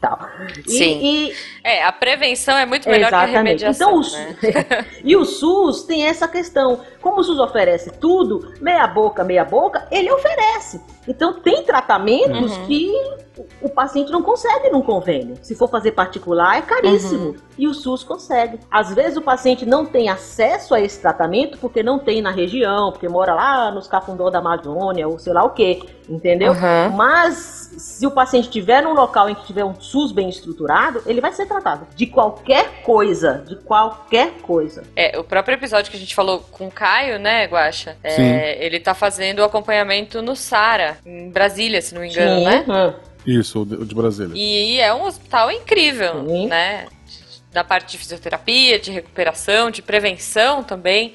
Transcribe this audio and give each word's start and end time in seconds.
Tal. 0.08 0.20
E- 0.68 0.72
Sim. 0.72 1.00
e, 1.04 1.34
É, 1.64 1.84
a 1.84 1.92
prevenção 1.92 2.56
é 2.56 2.66
muito 2.66 2.88
melhor 2.88 3.10
que 3.10 3.16
a 3.16 3.24
Exatamente. 3.24 3.64
remediação, 3.64 4.02
Então, 4.02 4.02
o, 4.02 4.12
né? 4.14 4.86
e 5.04 5.16
o 5.16 5.26
SUS 5.26 5.82
tem 5.84 6.06
essa 6.06 6.28
questão. 6.28 6.80
Como 7.02 7.20
o 7.22 7.24
SUS 7.24 7.40
oferece 7.40 7.90
tudo, 8.00 8.54
meia 8.62 8.86
boca, 8.86 9.24
meia 9.24 9.44
boca, 9.44 9.88
ele 9.92 10.12
oferece. 10.12 10.80
Então, 11.08 11.34
tem 11.34 11.64
tratamentos 11.64 12.56
Uhum. 12.58 12.66
que 12.68 12.92
o- 13.38 13.66
o 13.68 13.70
paciente 13.70 14.12
não 14.12 14.22
consegue 14.22 14.70
num 14.70 14.82
convênio. 14.82 15.36
Se 15.42 15.56
for 15.56 15.68
fazer 15.70 15.92
particular, 15.94 16.58
é 16.58 16.62
caríssimo. 16.62 17.30
Uhum. 17.30 17.36
E 17.58 17.68
o 17.68 17.74
SUS 17.74 18.04
consegue. 18.04 18.60
Às 18.70 18.94
vezes, 18.94 19.18
o 19.18 19.22
paciente 19.22 19.66
não 19.66 19.86
tem 19.86 20.08
acesso 20.10 20.74
a 20.76 20.80
esse 20.82 21.00
tratamento 21.02 21.58
porque 21.58 21.82
não 21.82 21.98
tem 22.00 22.22
na 22.22 22.32
região, 22.32 22.92
porque 22.92 23.08
mora 23.10 23.34
lá 23.34 23.72
nos 23.72 23.88
cafundó 23.88 24.30
da 24.30 24.38
Amazônia, 24.40 25.08
ou 25.08 25.18
sei 25.18 25.34
lá 25.34 25.44
o 25.44 25.50
quê. 25.52 25.82
Entendeu? 26.08 26.52
Uhum. 26.54 26.96
Mas 26.96 27.65
se 27.78 28.06
o 28.06 28.12
paciente 28.12 28.46
estiver 28.46 28.82
num 28.82 28.94
local 28.94 29.30
em 29.30 29.36
que 29.36 29.46
tiver 29.46 29.64
um 29.64 29.80
SUS 29.80 30.12
bem 30.12 30.30
estruturado, 30.30 31.02
ele 31.06 31.22
vai 31.22 31.32
ser 31.34 31.46
tratado 31.46 31.88
de 31.96 32.06
qualquer 32.06 32.82
coisa, 32.84 33.44
de 33.48 33.56
qualquer 33.58 34.32
coisa. 34.42 34.84
É, 34.96 35.18
o 35.18 35.24
próprio 35.24 35.56
episódio 35.56 35.92
que 35.92 35.98
a 35.98 36.00
gente 36.00 36.16
falou 36.16 36.40
com 36.52 36.68
o 36.68 36.72
Caio, 36.72 37.20
né, 37.20 37.46
Guaxa? 37.46 37.98
É, 38.04 38.10
Sim. 38.12 38.24
ele 38.60 38.80
tá 38.80 38.94
fazendo 38.94 39.40
o 39.40 39.44
acompanhamento 39.44 40.22
no 40.22 40.36
Sara, 40.36 40.98
em 41.06 41.30
Brasília, 41.30 41.82
se 41.82 41.94
não 41.94 42.02
me 42.02 42.10
engano, 42.10 42.44
né? 42.44 42.66
Hum, 42.68 42.94
Isso, 43.26 43.62
o 43.62 43.66
de, 43.66 43.96
Brasília. 43.96 44.34
E 44.36 44.80
é 44.80 44.94
um 44.94 45.04
hospital 45.06 45.52
incrível, 45.52 46.26
Sim. 46.28 46.48
né? 46.48 46.88
Da 47.52 47.64
parte 47.64 47.92
de 47.92 47.98
fisioterapia, 47.98 48.80
de 48.80 48.92
recuperação, 48.92 49.72
de 49.72 49.82
prevenção 49.82 50.64
também. 50.64 51.14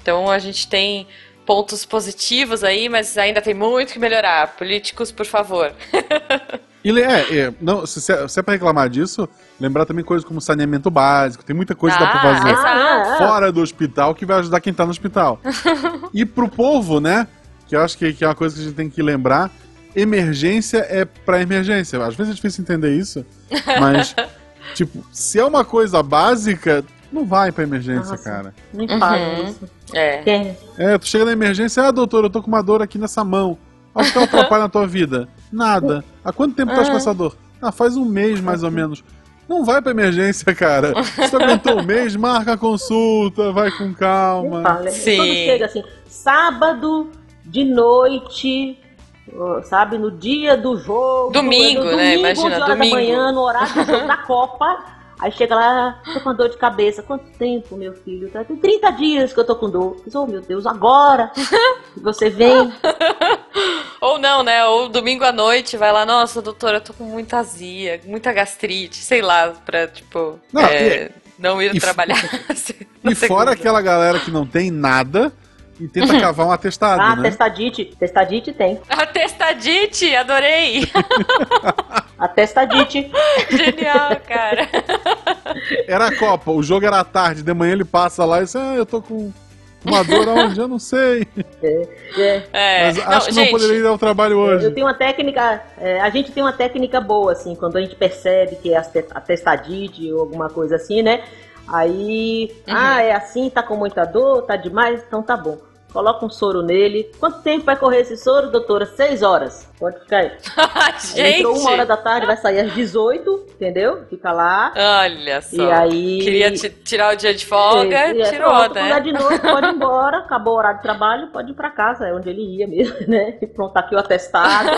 Então 0.00 0.30
a 0.30 0.38
gente 0.38 0.68
tem 0.68 1.06
pontos 1.46 1.84
positivos 1.84 2.62
aí, 2.64 2.88
mas 2.88 3.16
ainda 3.18 3.40
tem 3.42 3.54
muito 3.54 3.92
que 3.92 3.98
melhorar. 3.98 4.56
Políticos, 4.56 5.10
por 5.12 5.26
favor. 5.26 5.72
E 6.84 6.90
é, 7.00 7.38
é, 7.38 7.54
não, 7.60 7.86
se, 7.86 8.00
se 8.00 8.12
é- 8.12 8.26
se 8.26 8.40
é 8.40 8.42
pra 8.42 8.54
reclamar 8.54 8.88
disso, 8.88 9.28
lembrar 9.60 9.86
também 9.86 10.04
coisas 10.04 10.26
como 10.26 10.40
saneamento 10.40 10.90
básico, 10.90 11.44
tem 11.44 11.54
muita 11.54 11.76
coisa 11.76 11.96
que 11.96 12.02
dá 12.02 12.10
pra 12.10 12.20
Ah, 12.20 12.36
fazer. 12.36 12.54
Ah, 12.56 13.14
fora 13.18 13.52
do 13.52 13.60
hospital 13.60 14.16
que 14.16 14.26
vai 14.26 14.40
ajudar 14.40 14.60
quem 14.60 14.74
tá 14.74 14.84
no 14.84 14.90
hospital. 14.90 15.40
e 16.12 16.24
pro 16.24 16.48
povo, 16.48 16.98
né, 16.98 17.28
que 17.68 17.76
eu 17.76 17.80
acho 17.82 17.96
que, 17.96 18.12
que 18.12 18.24
é 18.24 18.26
uma 18.26 18.34
coisa 18.34 18.56
que 18.56 18.62
a 18.62 18.64
gente 18.64 18.74
tem 18.74 18.90
que 18.90 19.00
lembrar, 19.00 19.48
emergência 19.94 20.78
é 20.90 21.04
pra 21.04 21.40
emergência. 21.40 22.04
Às 22.04 22.16
vezes 22.16 22.32
é 22.32 22.34
difícil 22.34 22.62
entender 22.62 22.92
isso, 22.96 23.24
mas, 23.78 24.16
tipo, 24.74 25.06
se 25.12 25.38
é 25.38 25.44
uma 25.44 25.64
coisa 25.64 26.02
básica, 26.02 26.84
não 27.12 27.24
vai 27.26 27.52
pra 27.52 27.62
emergência, 27.64 28.12
Nossa. 28.12 28.18
cara. 28.30 28.54
Nem 28.72 28.88
fala 28.88 29.16
Uhum. 29.18 29.44
isso. 29.44 29.70
É. 29.92 30.18
Quem- 30.22 30.56
É, 30.78 30.98
tu 30.98 31.06
chega 31.06 31.24
na 31.26 31.32
emergência, 31.32 31.82
ah, 31.86 31.90
doutor, 31.90 32.24
eu 32.24 32.30
tô 32.30 32.40
com 32.42 32.48
uma 32.48 32.62
dor 32.62 32.80
aqui 32.82 32.98
nessa 32.98 33.22
mão. 33.24 33.58
Acho 33.94 34.10
que 34.12 34.18
ela 34.18 34.24
atrapalha 34.26 34.62
na 34.62 34.68
tua 34.68 34.86
vida. 34.86 35.28
Nada. 35.52 36.02
Há 36.24 36.32
quanto 36.32 36.54
tempo 36.54 36.72
tu 36.72 36.76
tá 36.82 36.90
com 36.90 36.96
essa 36.96 37.12
dor? 37.12 37.36
Ah, 37.60 37.70
faz 37.70 37.96
um 37.96 38.04
mês 38.06 38.40
mais 38.40 38.62
ou 38.62 38.70
menos. 38.70 39.04
Não 39.48 39.64
vai 39.66 39.82
pra 39.82 39.90
emergência, 39.90 40.54
cara. 40.54 40.94
Se 41.04 41.30
tu 41.30 41.36
aguentou 41.36 41.78
um 41.80 41.82
mês, 41.82 42.16
marca 42.16 42.54
a 42.54 42.56
consulta, 42.56 43.52
vai 43.52 43.70
com 43.70 43.92
calma. 43.92 44.62
fala. 44.62 44.90
Sim. 44.90 45.16
Quando 45.16 45.28
chega 45.34 45.66
assim, 45.66 45.82
sábado 46.06 47.10
de 47.44 47.64
noite, 47.64 48.78
sabe, 49.64 49.98
no 49.98 50.10
dia 50.10 50.56
do 50.56 50.78
jogo. 50.78 51.32
Domingo, 51.32 51.80
no 51.84 51.96
né? 51.96 52.14
domingo, 52.14 52.18
Imagina, 52.20 52.46
11 52.46 52.54
horas 52.62 52.68
domingo. 52.68 52.94
da 52.96 53.02
manhã, 53.02 53.32
no 53.32 53.40
horário 53.40 53.74
do 53.74 53.84
jogo 53.84 54.06
da 54.06 54.16
Copa. 54.18 54.84
Aí 55.22 55.30
chega 55.30 55.54
lá, 55.54 56.02
tô 56.12 56.20
com 56.20 56.34
dor 56.34 56.48
de 56.48 56.56
cabeça. 56.56 57.00
Quanto 57.00 57.24
tempo, 57.38 57.76
meu 57.76 57.92
filho? 57.94 58.28
Tá, 58.28 58.42
Tem 58.42 58.56
30 58.56 58.90
dias 58.90 59.32
que 59.32 59.38
eu 59.38 59.44
tô 59.46 59.54
com 59.54 59.70
dor. 59.70 60.02
Diz, 60.04 60.12
Oh, 60.16 60.26
meu 60.26 60.40
Deus, 60.40 60.66
agora 60.66 61.30
você 61.96 62.28
vem. 62.28 62.72
Ou 64.02 64.18
não, 64.18 64.42
né? 64.42 64.64
Ou 64.66 64.88
domingo 64.88 65.22
à 65.24 65.30
noite 65.30 65.76
vai 65.76 65.92
lá, 65.92 66.04
nossa, 66.04 66.42
doutora, 66.42 66.78
eu 66.78 66.80
tô 66.80 66.92
com 66.92 67.04
muita 67.04 67.38
azia, 67.38 68.00
muita 68.04 68.32
gastrite, 68.32 68.96
sei 68.96 69.22
lá, 69.22 69.52
pra, 69.64 69.86
tipo, 69.86 70.40
Não, 70.52 70.62
é, 70.62 71.10
não 71.38 71.62
ir 71.62 71.72
e- 71.74 71.78
trabalhar. 71.80 72.16
E 73.04 73.14
fora 73.16 73.16
segunda. 73.16 73.50
aquela 73.52 73.82
galera 73.82 74.20
que 74.20 74.30
não 74.30 74.46
tem 74.46 74.70
nada 74.70 75.32
e 75.84 75.88
tenta 75.88 76.18
cavar 76.20 76.46
um 76.46 76.52
atestado, 76.52 77.00
Ah, 77.02 77.16
né? 77.16 77.22
testadite. 77.28 77.84
Testadite 77.98 78.52
tem. 78.52 78.80
A 78.88 79.06
testadite, 79.06 80.14
adorei! 80.14 80.82
A 82.18 82.28
testadite. 82.28 83.10
Genial, 83.50 84.16
cara. 84.26 84.68
Era 85.88 86.06
a 86.08 86.16
Copa, 86.16 86.50
o 86.50 86.62
jogo 86.62 86.86
era 86.86 87.00
à 87.00 87.04
tarde, 87.04 87.42
de 87.42 87.52
manhã 87.54 87.72
ele 87.72 87.84
passa 87.84 88.24
lá 88.24 88.40
e 88.40 88.44
diz, 88.44 88.54
ah, 88.56 88.74
eu 88.76 88.86
tô 88.86 89.02
com 89.02 89.32
uma 89.84 90.04
dor 90.04 90.28
aonde? 90.28 90.60
Eu 90.60 90.68
não 90.68 90.78
sei. 90.78 91.26
É. 91.62 91.88
É, 92.52 92.84
Mas 92.84 92.98
acho 93.00 93.28
que 93.28 93.34
não 93.34 93.42
gente, 93.42 93.50
poderia 93.50 93.78
ir 93.78 93.86
ao 93.86 93.98
trabalho 93.98 94.38
hoje. 94.38 94.64
Eu 94.66 94.72
tenho 94.74 94.86
uma 94.86 94.94
técnica, 94.94 95.60
é, 95.78 96.00
a 96.00 96.08
gente 96.10 96.30
tem 96.30 96.42
uma 96.42 96.52
técnica 96.52 97.00
boa, 97.00 97.32
assim, 97.32 97.54
quando 97.56 97.76
a 97.76 97.80
gente 97.80 97.96
percebe 97.96 98.56
que 98.56 98.72
é 98.72 98.76
a 98.78 99.20
testadite 99.20 100.12
ou 100.12 100.20
alguma 100.20 100.48
coisa 100.48 100.76
assim, 100.76 101.02
né? 101.02 101.22
Aí, 101.68 102.50
Uhum. 102.68 102.74
ah, 102.76 103.02
é 103.02 103.12
assim, 103.12 103.48
tá 103.50 103.62
com 103.62 103.76
muita 103.76 104.04
dor, 104.04 104.42
tá 104.42 104.56
demais, 104.56 105.02
então 105.06 105.22
tá 105.22 105.36
bom. 105.36 105.58
Coloca 105.92 106.24
um 106.24 106.30
soro 106.30 106.62
nele. 106.62 107.10
Quanto 107.20 107.40
tempo 107.42 107.66
vai 107.66 107.76
correr 107.76 108.00
esse 108.00 108.16
soro, 108.16 108.50
doutora? 108.50 108.86
Seis 108.86 109.22
horas. 109.22 109.68
Pode 109.78 109.98
ficar 110.00 110.18
aí. 110.18 110.32
Gente, 111.14 111.38
entrou 111.40 111.58
uma 111.58 111.70
hora 111.70 111.84
da 111.86 111.96
tarde, 111.96 112.26
vai 112.26 112.36
sair 112.36 112.60
às 112.60 112.72
18, 112.72 113.46
entendeu? 113.56 114.04
Fica 114.08 114.32
lá. 114.32 114.72
olha 115.04 115.40
só. 115.42 115.56
E 115.62 115.70
aí. 115.70 116.18
Queria 116.20 116.50
ti- 116.52 116.70
tirar 116.70 117.12
o 117.12 117.16
dia 117.16 117.34
de 117.34 117.44
folga, 117.44 117.94
É, 117.96 118.18
é, 118.20 118.30
tirou, 118.30 118.48
pronto, 118.50 118.72
Quando 118.74 118.88
né? 118.88 119.00
de 119.00 119.12
noite, 119.12 119.40
pode 119.42 119.66
ir 119.66 119.74
embora, 119.74 120.18
acabou 120.18 120.54
o 120.54 120.56
horário 120.56 120.76
de 120.78 120.82
trabalho, 120.82 121.26
pode 121.28 121.50
ir 121.50 121.54
pra 121.54 121.68
casa, 121.70 122.06
é 122.06 122.14
onde 122.14 122.30
ele 122.30 122.42
ia 122.58 122.66
mesmo, 122.66 122.96
né? 123.06 123.36
E 123.42 123.46
pronto, 123.46 123.72
tá 123.74 123.80
aqui 123.80 123.94
o 123.94 123.98
atestado. 123.98 124.70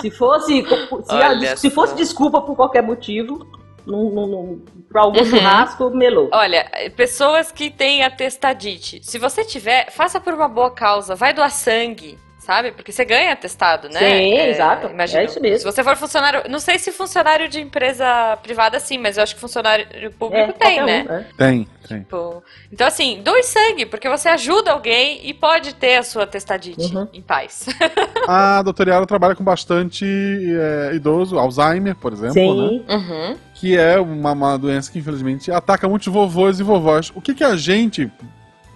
se 0.00 0.10
fosse, 0.10 0.62
se, 0.64 1.14
Olha 1.14 1.56
se 1.56 1.70
fosse 1.70 1.94
desculpa 1.94 2.40
por 2.40 2.56
qualquer 2.56 2.82
motivo, 2.82 3.46
num, 3.86 4.10
num, 4.10 4.26
num, 4.26 4.62
pra 4.88 5.02
algum 5.02 5.18
Uhum. 5.20 5.26
churrasco, 5.26 5.90
melou. 5.90 6.28
Olha, 6.32 6.66
pessoas 6.96 7.50
que 7.52 7.70
têm 7.70 8.02
atestadite, 8.04 9.00
se 9.02 9.18
você 9.18 9.44
tiver, 9.44 9.90
faça 9.90 10.20
por 10.20 10.34
uma 10.34 10.48
boa 10.48 10.70
causa, 10.70 11.14
vai 11.14 11.32
doar 11.32 11.50
sangue, 11.50 12.18
sabe? 12.38 12.72
Porque 12.72 12.90
você 12.90 13.04
ganha 13.04 13.32
atestado, 13.32 13.88
né? 13.88 14.00
Sim, 14.00 14.34
exato. 14.38 14.88
Imagina, 14.88 15.22
É 15.22 15.24
isso 15.24 15.40
mesmo. 15.40 15.58
Se 15.58 15.64
você 15.64 15.84
for 15.84 15.96
funcionário, 15.96 16.42
não 16.50 16.58
sei 16.58 16.78
se 16.78 16.90
funcionário 16.90 17.48
de 17.48 17.60
empresa 17.60 18.36
privada 18.42 18.80
sim, 18.80 18.98
mas 18.98 19.16
eu 19.16 19.22
acho 19.22 19.34
que 19.34 19.40
funcionário 19.40 19.86
público 20.18 20.50
É, 20.50 20.52
tem, 20.52 20.82
né? 20.84 21.06
um, 21.08 21.12
é. 21.14 21.26
Tem, 21.38 21.68
tem. 21.88 21.98
Tipo, 22.00 22.42
então, 22.72 22.86
assim, 22.86 23.20
doe 23.22 23.42
sangue, 23.44 23.86
porque 23.86 24.08
você 24.08 24.28
ajuda 24.28 24.72
alguém 24.72 25.20
e 25.24 25.32
pode 25.32 25.74
ter 25.74 25.96
a 25.96 26.02
sua 26.02 26.26
testadite 26.26 26.94
Uhum. 26.96 27.06
em 27.12 27.22
paz. 27.22 27.66
A 28.26 28.60
doutora 28.62 28.90
Yara 28.90 29.06
trabalha 29.06 29.34
com 29.36 29.44
bastante 29.44 30.04
é, 30.04 30.94
idoso, 30.94 31.38
Alzheimer, 31.38 31.94
por 31.96 32.12
exemplo, 32.12 32.54
né? 32.54 32.68
Sim. 32.70 32.84
Uhum. 32.88 33.36
Que 33.62 33.78
é 33.78 34.00
uma, 34.00 34.32
uma 34.32 34.58
doença 34.58 34.90
que, 34.90 34.98
infelizmente, 34.98 35.52
ataca 35.52 35.88
muitos 35.88 36.08
vovôs 36.08 36.58
e 36.58 36.64
vovós. 36.64 37.12
O 37.14 37.20
que 37.20 37.32
que 37.32 37.44
a 37.44 37.54
gente... 37.54 38.10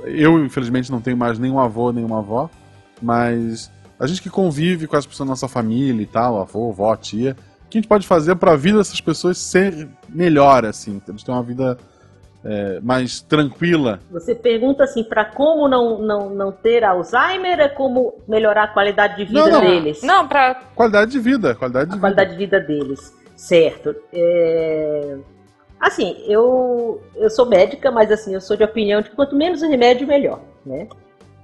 Eu, 0.04 0.38
infelizmente, 0.44 0.92
não 0.92 1.00
tenho 1.00 1.16
mais 1.16 1.40
nenhum 1.40 1.58
avô, 1.58 1.90
nenhuma 1.90 2.18
avó, 2.20 2.48
mas 3.02 3.68
a 3.98 4.06
gente 4.06 4.22
que 4.22 4.30
convive 4.30 4.86
com 4.86 4.96
as 4.96 5.04
pessoas 5.04 5.26
da 5.26 5.32
nossa 5.32 5.48
família 5.48 6.00
e 6.00 6.06
tal, 6.06 6.40
avô, 6.40 6.70
vó, 6.70 6.94
tia, 6.94 7.36
o 7.64 7.68
que 7.68 7.78
a 7.78 7.80
gente 7.80 7.88
pode 7.88 8.06
fazer 8.06 8.36
para 8.36 8.52
a 8.52 8.56
vida 8.56 8.78
dessas 8.78 9.00
pessoas 9.00 9.38
ser 9.38 9.88
melhor, 10.08 10.64
assim? 10.64 11.02
Eles 11.08 11.24
terem 11.24 11.36
uma 11.36 11.42
vida 11.42 11.76
é, 12.44 12.78
mais 12.80 13.20
tranquila. 13.20 13.98
Você 14.12 14.36
pergunta 14.36 14.84
assim, 14.84 15.02
para 15.02 15.24
como 15.24 15.66
não, 15.66 15.98
não, 15.98 16.30
não 16.30 16.52
ter 16.52 16.84
Alzheimer, 16.84 17.58
é 17.58 17.68
como 17.68 18.14
melhorar 18.28 18.62
a 18.62 18.68
qualidade 18.68 19.16
de 19.16 19.24
vida 19.24 19.46
Não, 19.46 19.50
não. 19.50 19.60
deles. 19.62 20.00
Não, 20.04 20.28
pra. 20.28 20.54
Qualidade 20.76 21.10
de 21.10 21.18
vida, 21.18 21.56
qualidade 21.56 21.86
de 21.86 21.90
a 21.90 21.96
vida. 21.96 22.00
qualidade 22.00 22.30
de 22.30 22.36
vida 22.36 22.60
deles. 22.60 23.16
Certo. 23.36 23.94
É, 24.12 25.16
Assim, 25.78 26.24
eu, 26.26 27.02
eu 27.16 27.28
sou 27.28 27.44
médica, 27.44 27.90
mas 27.90 28.10
assim, 28.10 28.32
eu 28.32 28.40
sou 28.40 28.56
de 28.56 28.64
opinião 28.64 29.02
de 29.02 29.10
que 29.10 29.14
quanto 29.16 29.36
menos 29.36 29.60
remédio, 29.60 30.06
melhor, 30.06 30.40
né? 30.64 30.88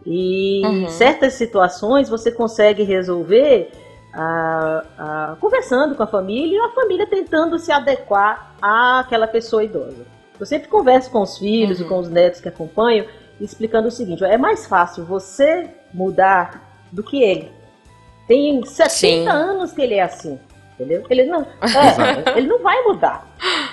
E 0.07 0.62
Uhum. 0.64 0.88
certas 0.88 1.34
situações 1.34 2.09
você 2.09 2.32
consegue 2.32 2.82
resolver 2.82 3.70
ah, 4.14 4.84
ah, 4.99 5.36
conversando 5.38 5.95
com 5.95 6.03
a 6.03 6.07
família 6.07 6.57
e 6.57 6.61
a 6.61 6.70
família 6.70 7.07
tentando 7.07 7.59
se 7.59 7.70
adequar 7.70 8.55
àquela 8.61 9.26
pessoa 9.26 9.62
idosa. 9.62 10.05
Eu 10.40 10.47
sempre 10.47 10.68
converso 10.68 11.11
com 11.11 11.20
os 11.20 11.36
filhos 11.38 11.78
Uhum. 11.80 11.86
e 11.86 11.88
com 11.88 11.99
os 11.99 12.09
netos 12.09 12.40
que 12.40 12.49
acompanham, 12.49 13.07
explicando 13.40 13.88
o 13.88 13.90
seguinte: 13.93 14.24
ó, 14.24 14.26
é 14.26 14.38
mais 14.38 14.66
fácil 14.66 15.05
você 15.05 15.68
mudar 15.93 16.86
do 16.90 17.03
que 17.03 17.22
ele. 17.22 17.53
Tem 18.26 18.64
70 18.64 18.88
Sim. 18.90 19.28
anos 19.28 19.72
que 19.72 19.82
ele 19.82 19.95
é 19.95 20.03
assim, 20.03 20.40
entendeu? 20.83 21.05
Ele 21.09 21.24
não, 21.24 21.43
é, 21.43 22.39
ele 22.39 22.47
não 22.47 22.62
vai 22.62 22.83
mudar, 22.83 23.26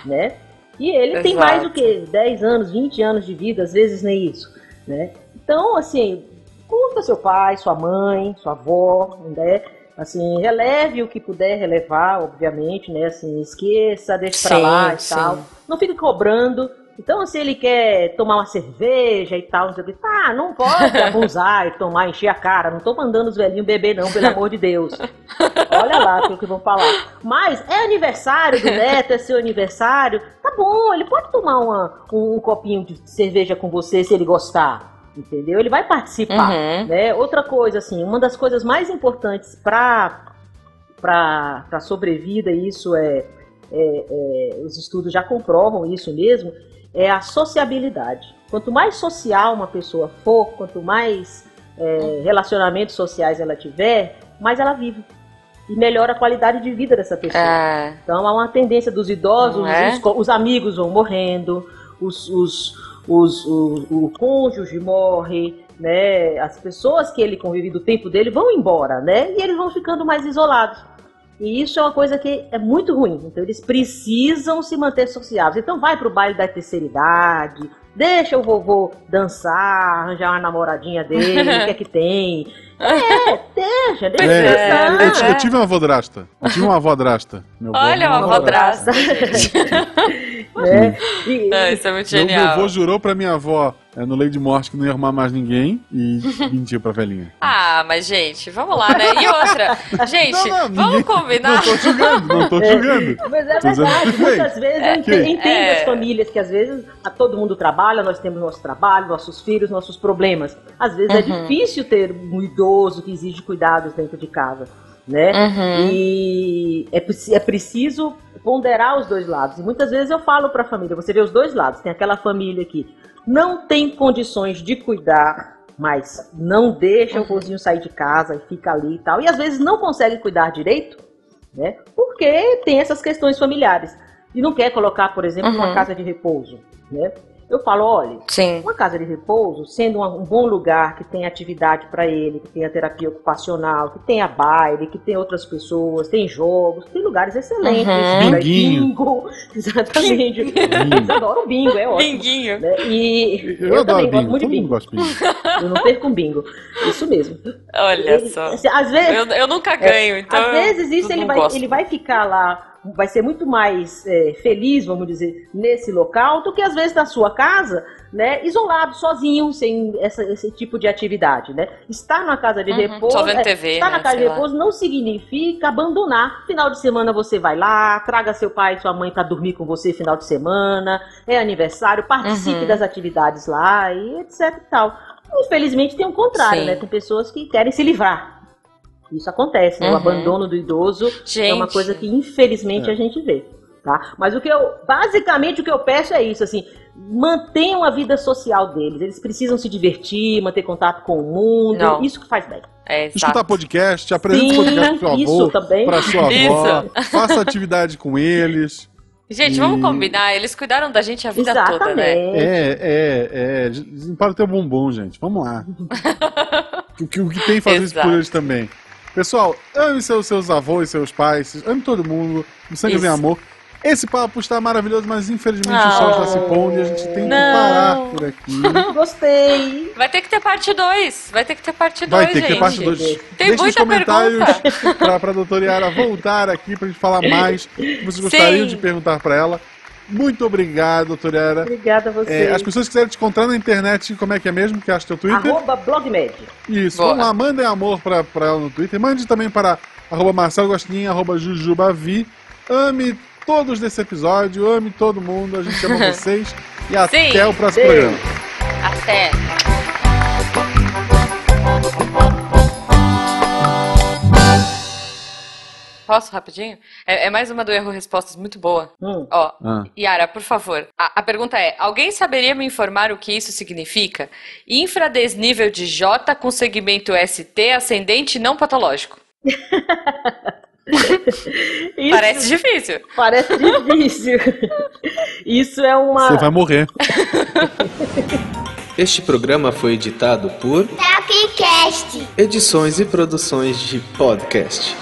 né? 0.05 0.35
E 0.79 0.89
ele 0.89 1.21
tem 1.21 1.33
Exato. 1.33 1.47
mais 1.47 1.63
do 1.63 1.71
que 1.71 2.05
10 2.09 2.43
anos, 2.43 2.71
20 2.71 3.01
anos 3.01 3.25
de 3.25 3.33
vida, 3.33 3.63
às 3.63 3.73
vezes 3.73 4.01
nem 4.01 4.25
isso, 4.25 4.53
né? 4.87 5.11
Então, 5.35 5.75
assim, 5.75 6.23
curta 6.67 7.01
seu 7.01 7.17
pai, 7.17 7.57
sua 7.57 7.75
mãe, 7.75 8.35
sua 8.39 8.53
avó, 8.53 9.17
né? 9.35 9.61
Assim, 9.97 10.39
releve 10.39 11.03
o 11.03 11.09
que 11.09 11.19
puder 11.19 11.57
relevar, 11.59 12.23
obviamente, 12.23 12.89
né? 12.89 13.07
Assim, 13.07 13.41
esqueça, 13.41 14.17
deixe 14.17 14.47
pra 14.47 14.55
Sim, 14.55 14.61
lá 14.61 14.93
e 14.93 14.99
sim. 14.99 15.15
tal. 15.15 15.39
Não 15.67 15.77
fique 15.77 15.95
cobrando. 15.95 16.71
Então, 16.99 17.25
se 17.25 17.37
ele 17.39 17.55
quer 17.55 18.15
tomar 18.17 18.35
uma 18.35 18.45
cerveja 18.45 19.37
e 19.37 19.41
tal, 19.43 19.69
o 19.69 19.73
que, 19.73 19.93
tá, 19.93 20.33
não 20.35 20.53
pode 20.53 20.97
abusar 21.01 21.67
e 21.67 21.71
tomar, 21.71 22.09
encher 22.09 22.27
a 22.27 22.33
cara. 22.33 22.69
Não 22.69 22.81
tô 22.81 22.93
mandando 22.93 23.29
os 23.29 23.37
velhinhos 23.37 23.65
beber, 23.65 23.95
não, 23.95 24.11
pelo 24.11 24.27
amor 24.27 24.49
de 24.49 24.57
Deus. 24.57 24.91
Olha 25.71 25.97
lá 25.97 26.27
o 26.27 26.37
que 26.37 26.45
vão 26.45 26.59
falar. 26.59 26.83
Mas 27.23 27.63
é 27.69 27.85
aniversário 27.85 28.59
do 28.59 28.65
neto, 28.65 29.11
é 29.13 29.17
seu 29.17 29.37
aniversário. 29.37 30.21
Tá 30.43 30.53
bom, 30.57 30.93
ele 30.93 31.05
pode 31.05 31.31
tomar 31.31 31.59
uma- 31.59 32.03
um, 32.11 32.35
um 32.35 32.39
copinho 32.41 32.83
de 32.83 32.99
cerveja 33.09 33.55
com 33.55 33.69
você 33.69 34.03
se 34.03 34.13
ele 34.13 34.25
gostar. 34.25 35.09
Entendeu? 35.15 35.57
Ele 35.57 35.69
vai 35.69 35.87
participar. 35.87 36.51
Uhum. 36.51 36.85
Né? 36.87 37.13
Outra 37.15 37.43
coisa, 37.43 37.77
assim, 37.77 38.03
uma 38.03 38.19
das 38.19 38.35
coisas 38.35 38.61
mais 38.63 38.89
importantes 38.89 39.55
para 39.55 40.25
para 41.01 41.79
sobrevida, 41.79 42.51
e 42.51 42.67
isso 42.67 42.93
é, 42.93 43.25
é- 43.71 44.05
é- 44.51 44.61
os 44.65 44.77
estudos 44.77 45.13
já 45.13 45.23
comprovam 45.23 45.85
isso 45.85 46.13
mesmo, 46.13 46.51
é 46.93 47.09
a 47.09 47.21
sociabilidade. 47.21 48.35
Quanto 48.49 48.71
mais 48.71 48.95
social 48.95 49.53
uma 49.53 49.67
pessoa 49.67 50.09
for, 50.23 50.47
quanto 50.57 50.81
mais 50.81 51.45
é, 51.77 52.21
relacionamentos 52.23 52.95
sociais 52.95 53.39
ela 53.39 53.55
tiver, 53.55 54.17
mais 54.39 54.59
ela 54.59 54.73
vive. 54.73 55.03
E 55.69 55.75
melhora 55.75 56.13
a 56.13 56.15
qualidade 56.15 56.61
de 56.63 56.71
vida 56.71 56.95
dessa 56.95 57.15
pessoa. 57.15 57.43
É. 57.43 57.93
Então 58.03 58.25
há 58.27 58.33
uma 58.33 58.47
tendência 58.47 58.91
dos 58.91 59.07
idosos, 59.09 59.67
é? 59.67 59.89
os, 59.93 60.01
os 60.03 60.27
amigos 60.29 60.77
vão 60.77 60.89
morrendo, 60.89 61.67
os, 62.01 62.27
os, 62.29 62.73
os- 63.07 63.45
o, 63.45 63.85
o 63.91 64.11
cônjuge 64.17 64.79
morre, 64.79 65.63
né? 65.79 66.39
As 66.39 66.59
pessoas 66.59 67.11
que 67.11 67.21
ele 67.21 67.37
convive 67.37 67.69
do 67.69 67.79
tempo 67.79 68.09
dele 68.09 68.31
vão 68.31 68.49
embora, 68.51 68.99
né? 68.99 69.31
E 69.37 69.41
eles 69.43 69.55
vão 69.55 69.69
ficando 69.69 70.03
mais 70.03 70.25
isolados. 70.25 70.83
E 71.39 71.61
isso 71.61 71.79
é 71.79 71.83
uma 71.83 71.91
coisa 71.93 72.17
que 72.17 72.45
é 72.51 72.57
muito 72.57 72.93
ruim. 72.95 73.19
Então 73.25 73.43
eles 73.43 73.59
precisam 73.61 74.61
se 74.61 74.75
manter 74.75 75.07
sociáveis. 75.07 75.57
Então 75.63 75.79
vai 75.79 75.95
pro 75.97 76.09
baile 76.09 76.37
da 76.37 76.47
terceira 76.47 76.85
idade, 76.85 77.69
deixa 77.95 78.37
o 78.37 78.43
vovô 78.43 78.91
dançar, 79.07 80.03
arranjar 80.03 80.31
uma 80.31 80.39
namoradinha 80.39 81.03
dele, 81.03 81.41
o 81.41 81.65
que 81.65 81.71
é 81.71 81.73
que 81.73 81.85
tem. 81.85 82.47
É, 82.81 83.39
deixa, 83.53 84.09
deixa 84.09 84.31
É, 84.31 84.69
É, 84.69 84.89
dançar. 84.89 85.01
eu, 85.05 85.11
ti- 85.11 85.25
eu 85.25 85.37
tive 85.37 85.55
uma 85.57 85.63
avó 85.63 85.79
drasta. 85.79 86.29
Eu 86.41 86.49
tive 86.49 86.65
uma 86.65 86.77
avó 86.77 86.95
drasta. 86.95 87.43
Meu 87.59 87.75
avô 87.75 87.85
Olha, 87.85 88.03
era 88.05 88.17
uma 88.17 88.23
avó 88.35 88.39
drasta. 88.39 88.91
né? 88.93 88.97
E- 91.27 91.49
Não, 91.49 91.67
isso 91.73 91.87
é 91.87 91.91
muito 91.91 92.09
Meu, 92.11 92.25
meu 92.25 92.29
genial. 92.35 92.47
avô 92.53 92.67
jurou 92.69 92.97
pra 92.99 93.13
minha 93.15 93.33
avó 93.33 93.73
é, 93.99 94.05
no 94.05 94.29
de 94.29 94.39
morte 94.39 94.71
que 94.71 94.77
não 94.77 94.85
ia 94.85 94.91
arrumar 94.91 95.11
mais 95.11 95.31
ninguém 95.31 95.81
e 95.91 96.19
mentiu 96.51 96.79
pra 96.79 96.91
velhinha. 96.91 97.33
Ah, 97.41 97.83
mas 97.87 98.05
gente, 98.05 98.49
vamos 98.49 98.77
lá, 98.77 98.89
né? 98.97 99.05
E 99.21 99.27
outra, 99.27 99.77
gente, 100.07 100.31
Não, 100.31 100.69
não, 100.69 100.75
vamos 100.75 100.91
ninguém- 100.97 101.03
combinar. 101.03 101.55
Não 101.55 101.61
tô 101.61 101.75
julgando, 101.77 102.27
não 102.27 102.49
tô 102.49 102.63
julgando. 102.63 103.17
Mas 103.29 103.47
é 103.47 103.59
Tô 103.59 103.69
dizendo 103.69 103.87
verdade, 103.87 104.17
muitas 104.17 104.55
vezes 104.55 104.81
É, 104.81 104.93
eu 104.95 104.99
entendo, 105.25 105.45
é. 105.47 105.77
as 105.79 105.83
famílias 105.83 106.29
que 106.29 106.39
às 106.39 106.49
vezes 106.49 106.85
a 107.03 107.09
todo 107.09 107.37
mundo 107.37 107.55
trabalha, 107.55 108.01
nós 108.03 108.19
temos 108.19 108.39
nosso 108.39 108.61
trabalho, 108.61 109.07
nossos 109.07 109.41
filhos, 109.41 109.69
nossos 109.69 109.97
problemas. 109.97 110.57
Às 110.79 110.95
vezes 110.95 111.13
é 111.15 111.19
Uhum. 111.29 111.41
difícil 111.41 111.83
ter 111.83 112.11
um 112.11 112.41
idoso 112.41 113.01
que 113.01 113.11
exige 113.11 113.41
cuidados 113.41 113.93
dentro 113.93 114.17
de 114.17 114.27
casa, 114.27 114.65
né? 115.07 115.31
Uhum. 115.33 115.89
E 115.91 116.87
é, 116.91 117.03
é 117.35 117.39
preciso 117.39 118.13
ponderar 118.43 118.97
os 118.99 119.07
dois 119.07 119.27
lados. 119.27 119.57
E 119.57 119.63
muitas 119.63 119.89
vezes 119.91 120.09
eu 120.09 120.19
falo 120.19 120.49
para 120.49 120.63
a 120.63 120.65
família, 120.65 120.95
você 120.95 121.13
vê 121.13 121.21
os 121.21 121.31
dois 121.31 121.53
lados. 121.53 121.81
Tem 121.81 121.91
aquela 121.91 122.17
família 122.17 122.63
que 122.65 122.87
não 123.27 123.67
tem 123.67 123.89
condições 123.89 124.59
de 124.59 124.75
cuidar, 124.75 125.59
mas 125.77 126.29
não 126.33 126.71
deixa 126.71 127.21
o 127.21 127.25
vozinho 127.25 127.59
sair 127.59 127.79
de 127.79 127.89
casa 127.89 128.35
e 128.35 128.39
fica 128.47 128.71
ali 128.71 128.95
e 128.95 128.99
tal. 128.99 129.21
E 129.21 129.27
às 129.27 129.37
vezes 129.37 129.59
não 129.59 129.77
consegue 129.77 130.17
cuidar 130.17 130.51
direito, 130.51 130.97
né? 131.53 131.77
Porque 131.95 132.61
tem 132.65 132.79
essas 132.79 133.01
questões 133.01 133.37
familiares. 133.39 133.97
E 134.33 134.41
não 134.41 134.53
quer 134.53 134.69
colocar, 134.71 135.09
por 135.15 135.25
exemplo, 135.25 135.51
Uhum. 135.51 135.73
casa 135.73 135.95
de 135.95 136.03
repouso, 136.03 136.59
né? 136.91 137.11
Eu 137.49 137.57
falo, 137.63 137.83
olha, 137.83 138.19
Sim. 138.27 138.59
uma 138.61 138.75
casa 138.75 138.99
de 138.99 139.05
repouso, 139.05 139.65
sendo 139.65 139.99
um 140.01 140.23
bom 140.23 140.45
lugar 140.45 140.95
que 140.95 141.03
tem 141.03 141.25
atividade 141.25 141.87
para 141.87 142.05
ele, 142.05 142.39
que 142.41 142.49
tem 142.49 142.63
a 142.63 142.69
terapia 142.69 143.09
ocupacional, 143.09 143.89
que 143.89 143.99
tem 144.05 144.21
a 144.21 144.27
baile, 144.27 144.85
que 144.85 144.99
tem 144.99 145.17
outras 145.17 145.45
pessoas, 145.45 146.07
tem 146.07 146.27
jogos, 146.27 146.85
tem 146.93 147.01
lugares 147.01 147.35
excelentes. 147.35 147.87
Uhum. 147.87 148.29
né? 148.31 148.37
Binguinho. 148.37 148.81
Bingo, 148.89 149.29
exatamente. 149.55 150.43
Bingo. 150.43 150.59
Eles 150.95 151.09
adoram 151.09 151.47
bingo, 151.47 151.77
é 151.77 151.87
ótimo. 151.87 152.11
Binguinho. 152.11 152.59
né? 152.59 152.75
E 152.85 153.57
Eu, 153.59 153.67
eu, 153.69 153.79
adoro 153.79 154.07
também 154.11 154.11
gosto 154.11 154.11
bingo, 154.11 154.29
muito 154.29 154.41
todo 154.41 154.49
de 154.51 154.55
bingo. 154.55 154.67
gosta 154.67 154.91
bingo. 154.91 155.07
Eu 155.63 155.69
não 155.69 155.81
perco 155.83 156.07
um 156.07 156.13
bingo. 156.13 156.43
Isso 156.87 157.07
mesmo. 157.07 157.37
Olha 157.75 158.11
Ele- 158.11 158.29
só. 158.29 158.45
assim, 158.53 158.67
às 158.67 158.91
vezes, 158.91 159.15
Eu, 159.15 159.25
eu 159.25 159.47
nunca 159.47 159.75
ganho, 159.75 160.17
então. 160.19 160.39
às 160.39 160.51
vezes 160.51 160.91
isso 160.91 161.11
ele 161.11 161.25
vai, 161.25 161.35
gosto. 161.35 161.55
ele 161.55 161.67
vai 161.67 161.85
ficar 161.85 162.25
lá, 162.25 162.77
vai 162.95 163.07
ser 163.07 163.21
muito 163.21 163.45
mais 163.45 164.05
é, 164.07 164.33
feliz, 164.41 164.85
vamos 164.85 165.07
dizer, 165.07 165.49
nesse 165.53 165.91
local, 165.91 166.41
do 166.43 166.53
que 166.53 166.61
às 166.61 166.73
vezes 166.75 166.93
na 166.93 167.05
sua 167.05 167.31
casa, 167.31 167.85
né, 168.11 168.43
isolado, 168.45 168.95
sozinho, 168.95 169.51
sem 169.53 169.93
essa- 169.99 170.23
esse 170.23 170.51
tipo 170.51 170.79
de 170.79 170.87
atividade, 170.87 171.53
né? 171.53 171.67
Estar 171.89 172.25
na 172.25 172.35
casa 172.37 172.63
de 172.63 172.71
Uhum, 172.71 172.77
repouso, 172.77 173.17
só 173.17 173.23
vendo 173.23 173.39
é, 173.39 173.43
TV, 173.43 173.73
estar 173.73 173.89
na 173.91 173.97
né, 173.97 174.03
casa 174.03 174.17
de 174.17 174.23
lá. 174.23 174.33
repouso 174.33 174.57
não 174.57 174.71
significa 174.71 175.67
abandonar. 175.69 176.45
Final 176.47 176.69
de 176.69 176.79
semana 176.79 177.13
você 177.13 177.37
vai 177.39 177.55
lá, 177.55 177.99
traga 178.01 178.33
seu 178.33 178.49
pai 178.49 178.75
e 178.75 178.79
sua 178.79 178.93
mãe 178.93 179.11
para 179.11 179.23
dormir 179.23 179.53
com 179.53 179.65
você 179.65 179.93
final 179.93 180.17
de 180.17 180.25
semana, 180.25 181.01
é 181.27 181.37
aniversário, 181.39 182.03
participe 182.05 182.61
Uhum. 182.61 182.67
das 182.67 182.81
atividades 182.81 183.47
lá 183.47 183.93
e 183.93 184.19
etc 184.21 184.55
e 184.57 184.69
tal. 184.69 184.97
Infelizmente 185.45 185.95
tem 185.95 186.05
o 186.07 186.11
contrário, 186.13 186.61
Sim. 186.61 186.65
né? 186.67 186.75
Tem 186.75 186.89
pessoas 186.89 187.29
que 187.31 187.45
querem 187.45 187.71
se 187.71 187.83
livrar. 187.83 188.38
Isso 189.11 189.29
acontece, 189.29 189.79
né? 189.81 189.87
O 189.87 189.91
Uhum. 189.91 189.97
abandono 189.97 190.47
do 190.47 190.55
idoso 190.55 191.09
Gente. 191.25 191.41
é 191.41 191.53
uma 191.53 191.67
coisa 191.67 191.93
que 191.93 192.07
infelizmente 192.07 192.89
É. 192.89 192.93
a 192.93 192.95
gente 192.95 193.21
vê, 193.21 193.43
tá? 193.83 194.13
Mas 194.17 194.35
o 194.35 194.41
que 194.41 194.49
eu, 194.49 194.59
basicamente 194.87 195.61
o 195.61 195.63
que 195.63 195.71
eu 195.71 195.79
peço 195.79 196.13
é 196.13 196.21
isso, 196.21 196.43
assim, 196.43 196.63
mantenham 196.95 197.83
a 197.83 197.89
vida 197.89 198.17
social 198.17 198.73
deles. 198.73 199.01
Eles 199.01 199.19
precisam 199.19 199.57
se 199.57 199.67
divertir, 199.69 200.41
manter 200.41 200.63
contato 200.63 201.03
com 201.05 201.19
o 201.19 201.23
mundo. 201.23 201.79
Não. 201.79 202.01
Isso 202.03 202.19
que 202.19 202.27
faz 202.27 202.47
bem. 202.47 202.61
É. 202.85 203.07
Escutar 203.07 203.43
podcast, 203.43 204.13
apresenta 204.13 204.49
Sim, 204.49 204.55
podcast 204.55 204.99
pro 204.99 205.09
seu 205.09 205.17
isso 205.19 205.41
avô, 205.43 205.49
também. 205.51 205.85
pra 205.85 206.01
sua 206.01 206.21
avó, 206.21 206.29
Isso. 206.97 207.11
faça 207.11 207.39
atividade 207.41 207.97
com 207.97 208.17
eles. 208.17 208.89
Gente, 209.29 209.57
E- 209.57 209.59
vamos 209.59 209.79
combinar. 209.79 210.35
Eles 210.35 210.55
cuidaram 210.55 210.91
da 210.91 211.03
gente 211.03 211.27
a 211.27 211.31
vida 211.31 211.53
toda, 211.53 211.69
Exatamente. 211.69 211.95
né? 211.97 212.31
É, 212.33 212.77
é, 212.81 213.67
é. 213.67 213.69
Limpar 213.69 214.31
o 214.31 214.33
teu 214.33 214.47
bumbum, 214.47 214.91
gente. 214.91 215.19
Vamos 215.21 215.45
lá. 215.45 215.63
o 216.99 217.07
que, 217.07 217.21
o 217.21 217.29
que 217.29 217.39
tem 217.45 217.61
fazer 217.61 217.83
isso 217.83 217.93
por 217.93 218.11
eles 218.11 218.27
também. 218.29 218.67
Pessoal, 219.13 219.55
ame 219.75 220.01
seus, 220.01 220.27
seus 220.27 220.49
avós, 220.49 220.89
seus 220.89 221.11
pais, 221.11 221.63
ame 221.65 221.81
todo 221.81 222.07
mundo, 222.07 222.45
no 222.69 222.77
sangue 222.77 222.93
Isso. 222.95 223.01
vem 223.01 223.09
amor. 223.11 223.37
Esse 223.81 224.05
papo 224.05 224.41
está 224.41 224.59
maravilhoso, 224.59 225.07
mas 225.07 225.29
infelizmente 225.29 225.69
o 225.69 225.85
Não. 225.85 225.91
sol 225.97 226.09
está 226.11 226.25
se 226.27 226.39
pondo 226.49 226.77
e 226.77 226.81
a 226.81 226.83
gente 226.83 227.03
tem 227.05 227.13
que 227.13 227.21
Não. 227.21 227.53
parar 227.53 227.95
por 228.11 228.25
aqui. 228.25 228.61
Gostei. 228.93 229.93
Vai 229.95 230.09
ter 230.09 230.19
que 230.21 230.29
ter 230.29 230.41
parte 230.41 230.73
2. 230.73 231.29
Vai 231.31 231.45
ter 231.45 231.55
que 231.55 231.61
ter 231.63 231.71
parte 231.71 232.05
2, 232.05 232.09
Vai 232.25 232.27
ter 232.33 232.39
gente. 232.39 232.47
que 232.47 232.53
ter 232.55 232.59
parte 232.59 232.83
2. 232.83 232.99
Tem 233.37 233.47
Deixe 233.47 233.63
muita 233.63 233.79
comentários 233.79 234.43
pra, 234.97 235.17
pra 235.17 235.31
doutora 235.31 235.63
Yara 235.65 235.89
voltar 235.91 236.49
aqui 236.49 236.75
pra 236.77 236.89
gente 236.89 236.99
falar 236.99 237.21
mais. 237.21 237.65
o 237.65 237.69
que 237.69 238.01
Vocês 238.03 238.19
gostariam 238.19 238.65
Sim. 238.65 238.75
de 238.75 238.77
perguntar 238.77 239.17
pra 239.21 239.33
ela. 239.33 239.61
Muito 240.09 240.45
obrigado, 240.45 241.07
doutora 241.07 241.37
Yara. 241.37 241.61
Obrigada 241.61 242.09
a 242.09 242.11
É, 242.11 242.13
vocês. 242.15 242.51
as 242.53 242.61
pessoas 242.63 242.85
que 242.87 242.91
quiserem 242.91 243.09
te 243.09 243.17
encontrar 243.17 243.47
na 243.47 243.55
internet, 243.55 244.15
como 244.15 244.33
é 244.33 244.39
que 244.39 244.49
é 244.49 244.51
mesmo? 244.51 244.81
Que 244.81 244.91
acha 244.91 245.05
teu 245.07 245.17
Twitter? 245.17 245.51
Arroba 245.51 245.75
blogmed. 245.75 246.31
Isso, 246.67 246.97
Boa. 246.97 247.09
vamos 247.09 247.25
lá, 247.25 247.33
mandem 247.33 247.65
amor 247.65 247.99
pra, 248.01 248.23
pra 248.23 248.47
ela 248.47 248.59
no 248.59 248.69
Twitter. 248.69 248.99
Mande 248.99 249.27
também 249.27 249.49
para 249.49 249.77
arroba 250.11 250.33
Marcelo 250.33 250.67
Gostinho, 250.69 251.09
arroba 251.11 251.37
Jujubavi. 251.37 252.25
Ame 252.69 253.17
todos 253.45 253.79
desse 253.79 254.01
episódio, 254.01 254.71
ame 254.71 254.89
todo 254.91 255.21
mundo. 255.21 255.57
A 255.59 255.63
gente 255.63 255.85
ama 255.85 255.97
vocês. 256.13 256.53
E 256.89 256.97
até 256.97 257.31
Sim. 257.31 257.43
o 257.49 257.53
próximo 257.53 257.87
Beijo. 257.87 258.07
programa. 258.09 258.39
Até. 258.83 259.31
Posso 266.09 266.31
rapidinho? 266.31 266.75
É, 267.05 267.27
é 267.27 267.29
mais 267.29 267.51
uma 267.51 267.63
do 267.63 267.71
erro 267.71 267.91
respostas 267.91 268.35
muito 268.35 268.57
boa. 268.57 268.91
Hum. 268.99 269.27
Ó, 269.29 269.51
Ah. 269.63 269.83
Yara, 269.95 270.27
por 270.27 270.41
favor. 270.41 270.87
A, 270.97 271.19
a 271.19 271.21
pergunta 271.21 271.55
é: 271.59 271.75
alguém 271.77 272.09
saberia 272.11 272.55
me 272.55 272.65
informar 272.65 273.11
o 273.11 273.17
que 273.17 273.31
isso 273.31 273.51
significa? 273.51 274.27
Infradesnível 274.67 275.69
de 275.69 275.85
J 275.85 276.33
com 276.33 276.49
segmento 276.49 277.13
ST 277.27 277.69
ascendente 277.75 278.39
não 278.39 278.57
patológico. 278.57 279.19
Isso 281.95 282.09
Parece 282.09 282.47
difícil. 282.47 282.99
parece 283.15 283.55
difícil. 283.55 284.39
Isso 285.45 285.85
é 285.85 285.95
uma. 285.95 286.29
Você 286.31 286.37
vai 286.39 286.49
morrer. 286.49 286.87
Este 288.97 289.21
programa 289.21 289.71
foi 289.71 289.93
editado 289.93 290.49
por 290.59 290.87
Tapcast. 290.87 292.27
Edições 292.35 292.99
e 292.99 293.05
Produções 293.05 293.79
de 293.79 293.99
Podcast. 294.17 294.95